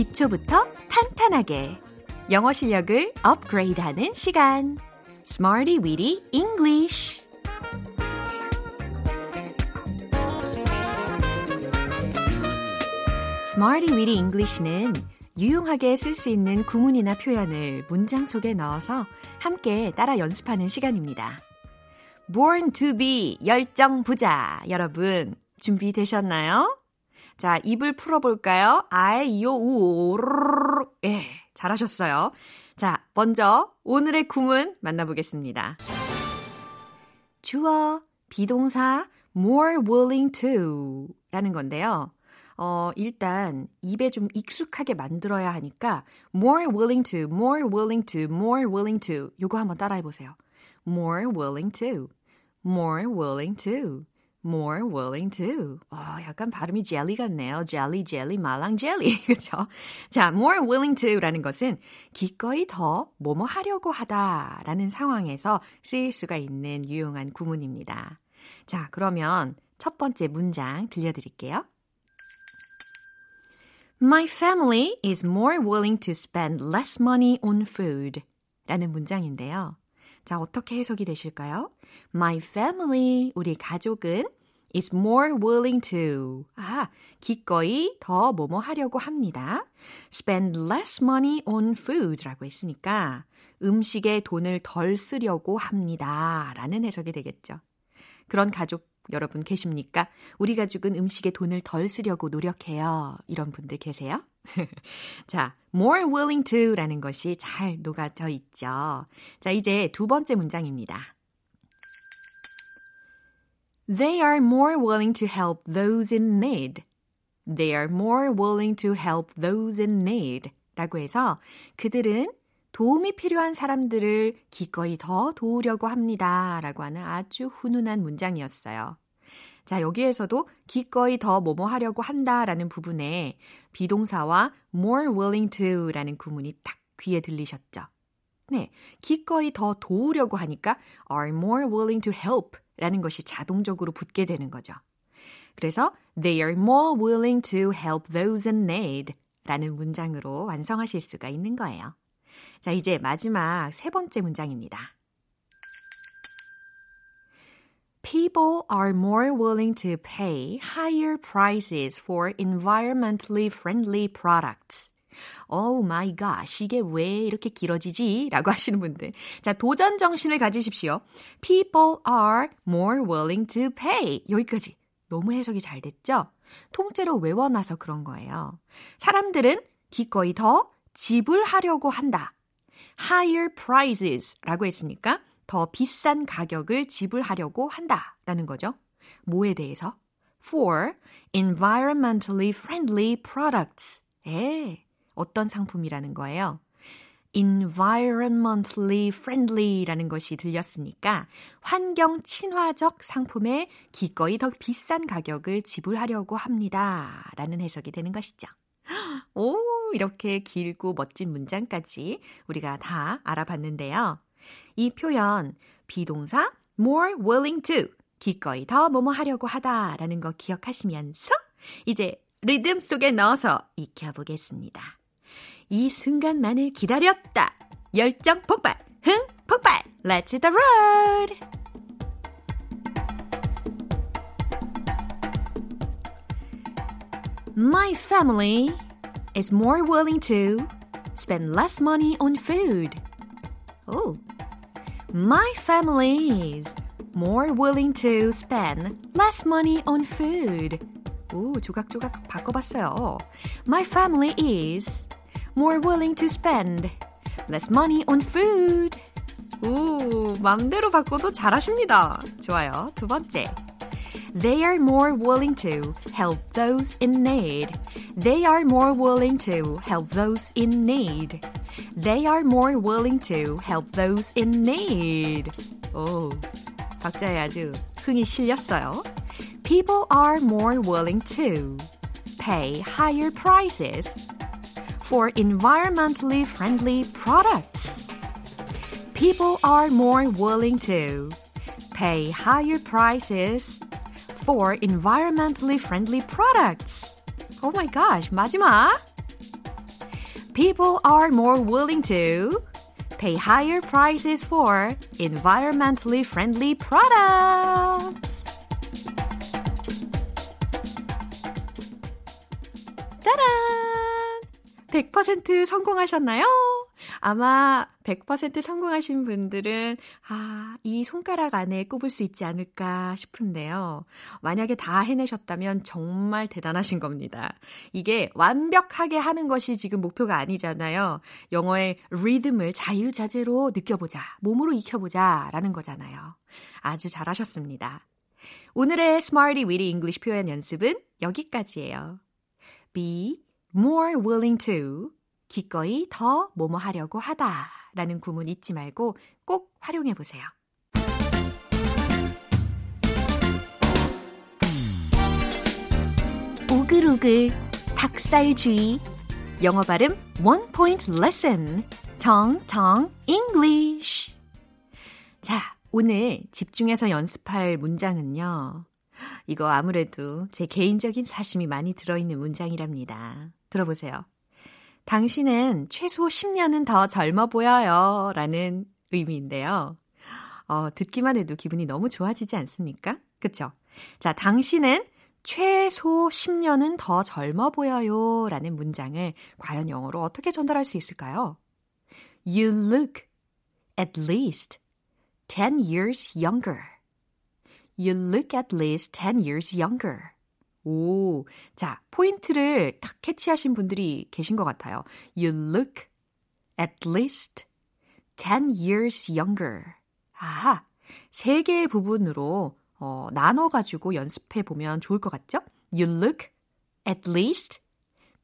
기초부터 0.00 0.64
탄탄하게 0.88 1.78
영어 2.30 2.54
실력을 2.54 3.12
업그레이드하는 3.22 4.14
시간 4.14 4.78
Smarty 5.26 5.76
Weedy 5.78 6.22
English 6.32 7.22
Smarty 13.44 13.94
Weedy 13.94 14.16
English는 14.16 14.94
유용하게 15.38 15.96
쓸 15.96 16.14
수 16.14 16.30
있는 16.30 16.64
구문이나 16.64 17.14
표현을 17.16 17.84
문장 17.90 18.24
속에 18.24 18.54
넣어서 18.54 19.04
함께 19.38 19.92
따라 19.94 20.16
연습하는 20.16 20.68
시간입니다. 20.68 21.38
Born 22.32 22.70
to 22.70 22.96
be 22.96 23.36
열정 23.44 24.02
부자 24.02 24.62
여러분 24.70 25.34
준비되셨나요? 25.60 26.79
자, 27.40 27.58
입을 27.64 27.94
풀어볼까요? 27.94 28.84
아이, 28.90 29.42
요, 29.42 29.54
우. 29.54 30.14
예, 31.06 31.22
잘하셨어요. 31.54 32.32
자, 32.76 33.02
먼저 33.14 33.72
오늘의 33.82 34.28
구문 34.28 34.76
만나보겠습니다. 34.80 35.78
주어, 37.40 38.02
비동사, 38.28 39.08
more 39.34 39.76
willing 39.78 40.30
to 40.38 41.08
라는 41.30 41.52
건데요. 41.52 42.12
어, 42.58 42.90
일단 42.96 43.68
입에 43.80 44.10
좀 44.10 44.28
익숙하게 44.34 44.92
만들어야 44.92 45.54
하니까 45.54 46.04
more 46.34 46.66
willing 46.66 47.02
to, 47.10 47.20
more 47.20 47.62
willing 47.62 48.04
to, 48.04 48.24
more 48.24 48.66
willing 48.66 49.00
to 49.00 49.30
요거 49.40 49.56
한번 49.56 49.78
따라해 49.78 50.02
보세요. 50.02 50.34
more 50.86 51.24
willing 51.26 51.72
to, 51.72 52.10
more 52.66 53.06
willing 53.06 53.56
to, 53.56 54.04
more 54.44 54.82
willing 54.82 55.30
to. 55.30 55.78
어, 55.90 55.96
약간 56.22 56.50
발음이 56.50 56.82
젤리 56.82 57.16
같네요. 57.16 57.64
젤리, 57.64 58.04
젤리, 58.04 58.38
말랑 58.38 58.76
젤리. 58.76 59.24
그죠? 59.26 59.66
자, 60.10 60.28
more 60.28 60.60
willing 60.60 60.94
to라는 60.94 61.42
것은 61.42 61.78
기꺼이 62.12 62.66
더 62.66 63.10
뭐뭐 63.18 63.44
하려고 63.44 63.90
하다 63.90 64.60
라는 64.64 64.90
상황에서 64.90 65.60
쓰일 65.82 66.12
수가 66.12 66.36
있는 66.36 66.88
유용한 66.88 67.32
구문입니다. 67.32 68.20
자, 68.66 68.88
그러면 68.90 69.56
첫 69.78 69.98
번째 69.98 70.28
문장 70.28 70.88
들려드릴게요. 70.88 71.64
My 74.02 74.24
family 74.24 74.96
is 75.04 75.24
more 75.26 75.58
willing 75.58 75.98
to 76.00 76.12
spend 76.12 76.64
less 76.64 77.00
money 77.00 77.38
on 77.42 77.62
food. 77.62 78.22
라는 78.66 78.92
문장인데요. 78.92 79.76
자, 80.24 80.38
어떻게 80.38 80.78
해석이 80.78 81.04
되실까요? 81.04 81.70
My 82.14 82.36
family, 82.38 83.32
우리 83.34 83.54
가족은 83.54 84.24
is 84.74 84.90
more 84.94 85.32
willing 85.32 85.80
to. 85.80 86.44
아, 86.54 86.88
기꺼이 87.20 87.96
더 88.00 88.32
뭐뭐 88.32 88.60
하려고 88.60 88.98
합니다. 88.98 89.66
spend 90.12 90.58
less 90.58 91.02
money 91.02 91.42
on 91.44 91.72
food 91.72 92.24
라고 92.24 92.44
했으니까 92.44 93.24
음식에 93.62 94.20
돈을 94.20 94.60
덜 94.62 94.96
쓰려고 94.96 95.58
합니다. 95.58 96.52
라는 96.56 96.84
해석이 96.84 97.12
되겠죠. 97.12 97.60
그런 98.28 98.50
가족 98.50 98.89
여러분 99.12 99.42
계십니까? 99.42 100.08
우리 100.38 100.56
가족은 100.56 100.94
음식에 100.96 101.30
돈을 101.30 101.60
덜 101.62 101.88
쓰려고 101.88 102.28
노력해요. 102.28 103.18
이런 103.28 103.52
분들 103.52 103.78
계세요? 103.78 104.22
자, 105.26 105.54
more 105.74 106.04
willing 106.04 106.44
to 106.44 106.74
라는 106.74 107.00
것이 107.00 107.36
잘 107.36 107.78
녹아져 107.80 108.28
있죠. 108.28 109.06
자, 109.40 109.50
이제 109.50 109.90
두 109.92 110.06
번째 110.06 110.34
문장입니다. 110.34 111.14
They 113.86 114.20
are 114.20 114.36
more 114.36 114.76
willing 114.76 115.12
to 115.14 115.26
help 115.26 115.64
those 115.64 116.14
in 116.14 116.42
need. 116.42 116.84
They 117.46 117.74
are 117.74 117.88
more 117.92 118.30
willing 118.30 118.76
to 118.76 118.94
help 118.94 119.34
those 119.40 119.82
in 119.82 120.02
need. 120.06 120.50
라고 120.76 120.98
해서 120.98 121.40
그들은 121.76 122.28
도움이 122.80 123.12
필요한 123.12 123.52
사람들을 123.52 124.36
기꺼이 124.50 124.96
더 124.96 125.32
도우려고 125.36 125.86
합니다. 125.86 126.60
라고 126.62 126.82
하는 126.82 127.02
아주 127.02 127.48
훈훈한 127.48 128.00
문장이었어요. 128.00 128.96
자, 129.66 129.82
여기에서도 129.82 130.48
기꺼이 130.66 131.18
더 131.18 131.42
뭐뭐 131.42 131.66
하려고 131.66 132.00
한다 132.00 132.46
라는 132.46 132.70
부분에 132.70 133.36
비동사와 133.72 134.54
more 134.74 135.08
willing 135.08 135.50
to 135.50 135.90
라는 135.92 136.16
구문이 136.16 136.54
딱 136.62 136.78
귀에 137.02 137.20
들리셨죠? 137.20 137.82
네. 138.48 138.70
기꺼이 139.02 139.52
더 139.52 139.74
도우려고 139.78 140.38
하니까 140.38 140.78
are 141.12 141.28
more 141.28 141.66
willing 141.66 142.00
to 142.00 142.14
help 142.14 142.58
라는 142.78 143.02
것이 143.02 143.22
자동적으로 143.24 143.92
붙게 143.92 144.24
되는 144.24 144.50
거죠. 144.50 144.72
그래서 145.54 145.92
they 146.18 146.40
are 146.40 146.58
more 146.58 146.98
willing 146.98 147.42
to 147.42 147.74
help 147.74 148.10
those 148.10 148.50
in 148.50 148.62
need 148.62 149.12
라는 149.44 149.76
문장으로 149.76 150.46
완성하실 150.46 151.02
수가 151.02 151.28
있는 151.28 151.56
거예요. 151.56 151.99
자, 152.60 152.72
이제 152.72 152.98
마지막 152.98 153.70
세 153.72 153.88
번째 153.90 154.20
문장입니다. 154.20 154.78
People 158.02 158.62
are 158.72 158.90
more 158.90 159.30
willing 159.30 159.74
to 159.74 159.96
pay 159.96 160.58
higher 160.58 161.16
prices 161.16 162.00
for 162.00 162.32
environmentally 162.38 163.46
friendly 163.46 164.08
products. 164.08 164.92
Oh 165.48 165.84
my 165.84 166.14
gosh, 166.14 166.62
이게 166.64 166.80
왜 166.80 167.18
이렇게 167.18 167.50
길어지지? 167.50 168.28
라고 168.30 168.50
하시는 168.50 168.78
분들. 168.78 169.12
자, 169.42 169.52
도전 169.52 169.98
정신을 169.98 170.38
가지십시오. 170.38 171.00
People 171.40 171.96
are 172.08 172.48
more 172.66 173.00
willing 173.00 173.46
to 173.46 173.70
pay. 173.70 174.24
여기까지. 174.28 174.76
너무 175.08 175.32
해석이 175.32 175.60
잘 175.60 175.80
됐죠? 175.80 176.30
통째로 176.72 177.16
외워놔서 177.16 177.76
그런 177.76 178.04
거예요. 178.04 178.58
사람들은 178.98 179.60
기꺼이 179.90 180.34
더 180.34 180.70
지불하려고 180.94 181.90
한다. 181.90 182.34
Higher 183.00 183.48
prices 183.54 184.36
라고 184.42 184.66
했으니까 184.66 185.20
더 185.46 185.70
비싼 185.70 186.26
가격을 186.26 186.88
지불하려고 186.88 187.68
한다 187.68 188.16
라는 188.26 188.46
거죠. 188.46 188.74
뭐에 189.24 189.54
대해서? 189.54 189.96
for 190.46 190.94
environmentally 191.32 192.50
friendly 192.50 193.16
products. 193.16 194.02
에, 194.26 194.84
어떤 195.14 195.48
상품이라는 195.48 196.14
거예요? 196.14 196.60
environmentally 197.32 199.08
friendly라는 199.08 200.08
것이 200.08 200.36
들렸으니까 200.36 201.28
환경 201.60 202.22
친화적 202.22 203.04
상품에 203.04 203.70
기꺼이 203.92 204.36
더 204.38 204.50
비싼 204.58 205.06
가격을 205.06 205.62
지불하려고 205.62 206.36
합니다. 206.36 207.30
라는 207.36 207.60
해석이 207.60 207.92
되는 207.92 208.10
것이죠. 208.12 208.48
오, 209.34 209.56
이렇게 209.94 210.40
길고 210.40 210.94
멋진 210.94 211.32
문장까지 211.32 212.20
우리가 212.48 212.78
다 212.78 213.20
알아봤는데요. 213.24 214.18
이 214.76 214.90
표현 214.90 215.54
비동사 215.86 216.52
more 216.78 217.14
willing 217.20 217.62
to 217.62 217.88
기꺼이 218.18 218.66
더 218.66 218.88
뭐뭐 218.88 219.12
하려고 219.12 219.46
하다라는 219.46 220.20
거 220.20 220.32
기억하시면서 220.36 221.34
이제 221.86 222.22
리듬 222.42 222.80
속에 222.80 223.12
넣어서 223.12 223.60
익혀보겠습니다. 223.76 224.80
이 225.68 225.88
순간만을 225.88 226.70
기다렸다. 226.70 227.54
열정 227.94 228.40
폭발, 228.42 228.78
흥 229.02 229.26
폭발. 229.46 229.82
Let's 230.04 230.32
hit 230.32 230.40
the 230.40 230.52
road. 230.52 231.34
My 237.56 237.92
family 237.92 238.72
is 239.33 239.51
more 239.51 239.83
willing 239.83 240.19
to 240.21 240.67
spend 241.13 241.51
less 241.53 241.79
money 241.79 242.17
on 242.19 242.35
food. 242.35 242.95
Oh. 243.87 244.17
My 245.13 245.51
family 245.57 246.57
is 246.57 246.75
more 247.13 247.53
willing 247.53 247.93
to 247.93 248.31
spend 248.31 248.97
less 249.13 249.45
money 249.45 249.81
on 249.85 250.03
food. 250.03 250.79
오, 251.33 251.53
조각조각 251.59 252.27
바꿔봤어요. 252.27 253.17
My 253.65 253.83
family 253.83 254.33
is 254.37 255.07
more 255.55 255.79
willing 255.79 256.15
to 256.15 256.27
spend 256.27 256.89
less 257.49 257.69
money 257.69 258.03
on 258.07 258.21
food. 258.21 258.99
오, 259.63 260.33
맘대로 260.41 260.89
바꿔도 260.89 261.31
잘하십니다. 261.31 262.19
좋아요. 262.41 262.89
두 262.95 263.07
번째. 263.07 263.45
They 264.33 264.63
are 264.63 264.77
more 264.77 265.13
willing 265.13 265.55
to 265.55 265.95
help 266.13 266.39
those 266.53 266.97
in 266.99 267.23
need. 267.23 267.71
They 268.15 268.45
are 268.45 268.63
more 268.65 268.93
willing 268.93 269.37
to 269.39 269.77
help 269.85 270.09
those 270.09 270.51
in 270.55 270.83
need. 270.83 271.45
They 271.95 272.25
are 272.25 272.43
more 272.43 272.77
willing 272.77 273.19
to 273.31 273.57
help 273.57 273.91
those 273.91 274.31
in 274.35 274.63
need. 274.63 275.51
오, 275.93 276.29
박자에 276.99 277.39
아주 277.39 277.71
흥이 277.97 278.25
실렸어요. 278.25 279.03
People 279.63 280.05
are 280.11 280.39
more 280.41 280.79
willing 280.79 281.21
to 281.21 281.77
pay 282.37 282.79
higher 282.81 283.31
prices 283.31 284.09
for 285.03 285.31
environmentally 285.31 286.45
friendly 286.45 287.05
products. 287.13 288.07
People 289.13 289.59
are 289.63 289.89
more 289.89 290.29
willing 290.29 290.77
to 290.79 291.31
pay 291.93 292.29
higher 292.29 292.77
prices 292.79 293.79
for 294.45 294.77
environmentally 294.77 295.79
friendly 295.79 296.21
products. 296.21 297.21
Oh 297.63 297.71
my 297.71 297.87
gosh, 297.87 298.29
마지막. 298.31 298.93
People 300.53 301.01
are 301.03 301.29
more 301.31 301.59
willing 301.59 302.01
to 302.03 302.61
pay 303.17 303.35
higher 303.35 303.81
prices 303.81 304.43
for 304.43 304.95
environmentally 305.19 306.25
friendly 306.25 306.75
products. 306.75 308.43
짜란! 313.19 313.49
100% 314.91 315.65
성공하셨나요? 315.67 316.45
아마 317.20 317.86
100% 318.04 318.62
성공하신 318.62 319.24
분들은 319.24 319.96
아, 320.28 320.76
이 320.82 321.04
손가락 321.04 321.54
안에 321.54 321.84
꼽을 321.84 322.10
수 322.10 322.22
있지 322.22 322.44
않을까 322.44 323.14
싶은데요. 323.16 324.04
만약에 324.40 324.74
다 324.74 325.00
해내셨다면 325.00 325.84
정말 325.84 326.48
대단하신 326.48 326.98
겁니다. 326.98 327.54
이게 327.92 328.30
완벽하게 328.34 329.18
하는 329.18 329.48
것이 329.48 329.76
지금 329.76 330.00
목표가 330.00 330.38
아니잖아요. 330.38 331.20
영어의 331.52 331.98
리듬을 332.10 332.72
자유자재로 332.72 333.72
느껴보자, 333.74 334.20
몸으로 334.40 334.72
익혀보자 334.72 335.50
라는 335.52 335.72
거잖아요. 335.72 336.36
아주 336.80 337.10
잘하셨습니다. 337.10 338.06
오늘의 338.74 339.16
Smarty 339.16 339.64
Weedy 339.64 339.90
English 339.90 340.20
표현 340.20 340.48
연습은 340.48 340.98
여기까지예요. 341.20 342.18
Be 342.94 343.42
more 343.74 344.14
willing 344.16 344.58
to 344.64 345.10
기꺼이 345.50 346.06
더 346.08 346.50
뭐뭐 346.54 346.78
하려고 346.78 347.18
하다 347.18 347.66
라는 347.92 348.20
구문 348.20 348.48
잊지 348.48 348.72
말고 348.72 349.16
꼭 349.44 349.74
활용해 349.80 350.14
보세요. 350.14 350.42
오글오글 356.72 357.50
닭살주의 357.96 359.00
영어 359.62 359.82
발음 359.82 360.16
원 360.42 360.70
포인트 360.70 361.10
레슨 361.10 361.84
정정 362.20 363.10
English 363.26 364.32
자 365.42 365.76
오늘 365.90 366.44
집중해서 366.52 367.10
연습할 367.10 367.76
문장은요. 367.76 368.84
이거 369.48 369.66
아무래도 369.66 370.46
제 370.52 370.66
개인적인 370.66 371.24
사심이 371.24 371.66
많이 371.66 371.92
들어있는 371.92 372.38
문장이랍니다. 372.38 373.50
들어보세요. 373.68 374.29
당신은 375.10 375.88
최소 375.90 376.28
10년은 376.28 376.86
더 376.86 377.08
젊어 377.08 377.48
보여요. 377.48 378.30
라는 378.32 378.84
의미인데요. 379.10 379.96
어, 380.68 380.88
듣기만 380.94 381.36
해도 381.36 381.56
기분이 381.56 381.84
너무 381.84 382.08
좋아지지 382.08 382.54
않습니까? 382.54 383.18
그쵸? 383.40 383.72
자, 384.20 384.32
당신은 384.32 385.04
최소 385.42 386.28
10년은 386.28 386.94
더 386.96 387.24
젊어 387.24 387.70
보여요. 387.70 388.48
라는 388.48 388.76
문장을 388.76 389.32
과연 389.58 389.88
영어로 389.88 390.22
어떻게 390.22 390.52
전달할 390.52 390.84
수 390.84 390.96
있을까요? 390.96 391.56
You 392.46 392.68
look 392.70 393.24
at 393.98 394.12
least 394.16 394.78
10 395.48 395.80
years 395.80 396.38
younger. 396.38 396.82
You 397.98 398.16
look 398.16 398.56
at 398.56 398.72
least 398.72 399.10
10 399.20 399.40
years 399.40 399.76
younger. 399.76 400.34
오, 400.84 401.44
자, 401.76 402.00
포인트를 402.10 402.98
딱 403.00 403.16
캐치하신 403.22 403.74
분들이 403.74 404.26
계신 404.30 404.56
것 404.56 404.64
같아요. 404.64 405.04
You 405.36 405.54
look 405.54 406.06
at 406.78 406.94
least 407.06 407.66
10 408.36 408.70
years 408.70 409.30
younger. 409.30 409.84
아하, 410.32 410.80
세 411.30 411.62
개의 411.62 411.88
부분으로 411.88 412.78
어, 412.98 413.28
나눠가지고 413.32 414.14
연습해 414.14 414.62
보면 414.62 415.00
좋을 415.00 415.18
것 415.18 415.30
같죠? 415.30 415.60
You 415.92 416.10
look 416.10 416.48
at 417.06 417.28
least 417.28 417.80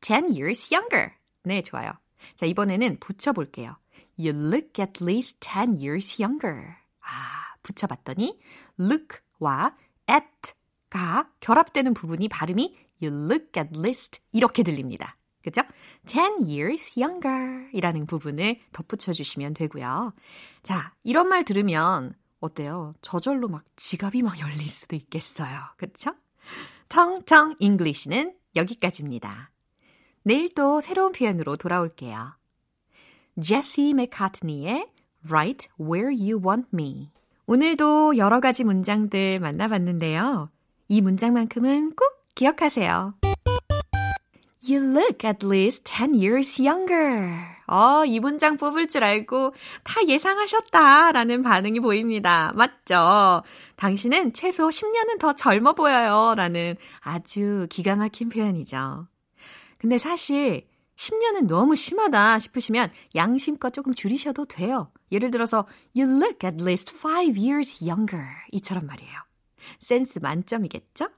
10 0.01 0.31
years 0.31 0.73
younger. 0.75 1.13
네, 1.43 1.63
좋아요. 1.63 1.93
자, 2.35 2.47
이번에는 2.47 2.99
붙여볼게요. 3.01 3.77
You 4.19 4.31
look 4.31 4.81
at 4.81 5.03
least 5.03 5.41
10 5.41 5.79
years 5.79 6.21
younger. 6.21 6.77
아, 7.01 7.55
붙여봤더니 7.63 8.39
look와 8.79 9.75
at 10.11 10.55
가 10.97 11.29
결합되는 11.41 11.93
부분이 11.93 12.29
발음이 12.29 12.75
you 13.03 13.15
look 13.15 13.51
at 13.57 13.79
least 13.79 14.21
이렇게 14.33 14.63
들립니다. 14.63 15.17
그죠? 15.43 15.63
10 16.07 16.49
years 16.49 16.99
younger 16.99 17.69
이라는 17.73 18.07
부분을 18.07 18.59
덧붙여 18.73 19.13
주시면 19.13 19.55
되고요. 19.55 20.15
자, 20.63 20.95
이런 21.05 21.29
말 21.29 21.45
들으면 21.45 22.15
어때요? 22.41 22.95
저절로 23.03 23.49
막 23.49 23.65
지갑이 23.77 24.23
막 24.23 24.41
열릴 24.41 24.69
수도 24.69 24.97
있겠어요. 24.97 25.61
그쵸? 25.77 26.15
텅텅 26.89 27.55
잉글리시는 27.61 28.35
여기까지입니다. 28.57 29.51
내일 30.23 30.49
또 30.55 30.81
새로운 30.81 31.13
표현으로 31.13 31.57
돌아올게요. 31.57 32.37
제시 33.43 33.93
맥카트니의 33.93 34.89
Right 35.29 35.69
Where 35.79 36.15
You 36.15 36.41
Want 36.45 36.69
Me 36.73 37.11
오늘도 37.47 38.17
여러 38.17 38.41
가지 38.41 38.65
문장들 38.65 39.39
만나봤는데요. 39.41 40.51
이 40.89 41.01
문장만큼은 41.01 41.93
꼭 41.95 42.27
기억하세요. 42.35 43.15
You 44.69 44.83
look 44.83 45.25
at 45.25 45.47
least 45.47 45.85
10 45.85 46.15
years 46.15 46.61
younger. 46.61 47.57
어, 47.69 48.05
이 48.05 48.19
문장 48.21 48.57
뽑을 48.57 48.89
줄 48.89 49.05
알고 49.05 49.55
다 49.85 49.95
예상하셨다 50.07 51.13
라는 51.13 51.43
반응이 51.43 51.81
보입니다. 51.81 52.53
맞죠? 52.55 53.43
당신은 53.77 54.33
최소 54.33 54.69
10년은 54.69 55.19
더 55.21 55.35
젊어 55.35 55.75
보여요. 55.75 56.35
라는 56.37 56.77
아주 57.01 57.67
기가 57.71 57.97
막힌 57.97 58.29
표현이죠. 58.29 59.07
근데 59.79 59.99
사실 59.99 60.67
10년은 60.97 61.47
너무 61.47 61.77
심하다 61.77 62.39
싶으시면 62.39 62.91
양심껏 63.15 63.73
조금 63.73 63.95
줄이셔도 63.95 64.47
돼요. 64.47 64.91
예를 65.13 65.31
들어서 65.31 65.67
You 65.97 66.11
look 66.11 66.49
at 66.49 66.63
least 66.63 66.95
5 67.05 67.39
years 67.39 67.85
younger 67.85 68.27
이처럼 68.53 68.87
말이에요. 68.87 69.26
센스 69.79 70.19
만점이겠죠? 70.19 71.09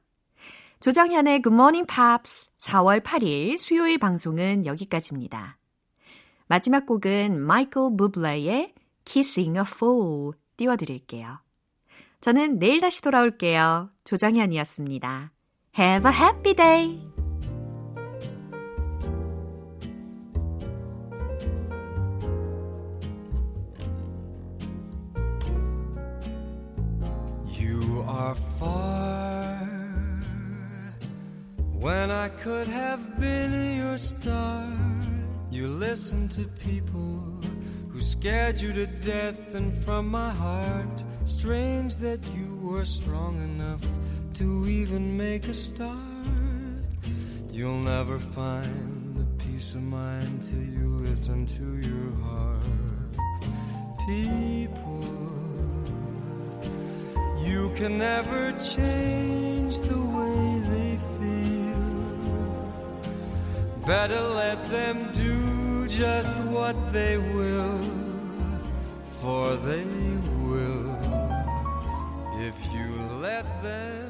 조정현의 0.81 1.43
Good 1.43 1.55
Morning 1.55 1.87
Pops 1.87 2.51
4월 2.61 3.03
8일 3.03 3.59
수요일 3.59 3.99
방송은 3.99 4.65
여기까지입니다. 4.67 5.59
마지막 6.47 6.87
곡은 6.87 7.41
마이클 7.41 7.97
부블레의 7.97 8.75
Kissing 9.05 9.59
a 9.59 9.65
Fool 9.67 10.33
띄워드릴게요. 10.57 11.41
저는 12.21 12.59
내일 12.59 12.81
다시 12.81 13.03
돌아올게요. 13.03 13.91
조정현이었습니다. 14.05 15.33
Have 15.79 16.11
a 16.11 16.17
happy 16.17 16.55
day! 16.55 17.18
Are 28.19 28.35
far 28.59 29.55
when 31.79 32.11
I 32.11 32.29
could 32.29 32.67
have 32.67 33.21
been 33.21 33.77
your 33.77 33.97
star. 33.97 34.67
You 35.53 35.69
listen 35.69 36.29
to 36.31 36.43
people 36.69 37.23
who 37.93 38.01
scared 38.01 38.61
you 38.61 38.73
to 38.73 38.87
death, 38.87 39.55
and 39.55 39.73
from 39.85 40.09
my 40.09 40.31
heart, 40.31 41.05
strange 41.27 41.95
that 42.07 42.19
you 42.35 42.57
were 42.61 42.85
strong 42.85 43.37
enough 43.37 43.87
to 44.35 44.67
even 44.67 45.17
make 45.17 45.47
a 45.47 45.55
start. 45.55 45.97
You'll 47.53 47.85
never 47.95 48.19
find 48.19 49.17
the 49.17 49.45
peace 49.45 49.75
of 49.75 49.83
mind 49.83 50.43
till 50.43 50.67
you 50.79 50.89
listen 51.09 51.47
to 51.59 51.67
your 51.89 52.11
heart. 52.27 52.65
People, 54.09 54.88
you 57.49 57.71
can 57.71 57.97
never 57.99 58.53
change 58.53 59.79
the 59.79 60.01
way 60.19 60.41
they 60.73 60.93
feel. 61.19 61.85
Better 63.87 64.21
let 64.43 64.63
them 64.65 65.11
do 65.15 65.89
just 65.89 66.35
what 66.55 66.77
they 66.93 67.17
will, 67.17 67.81
for 69.21 69.57
they 69.57 69.87
will 70.45 70.89
if 72.49 72.57
you 72.73 72.89
let 73.21 73.47
them. 73.63 74.08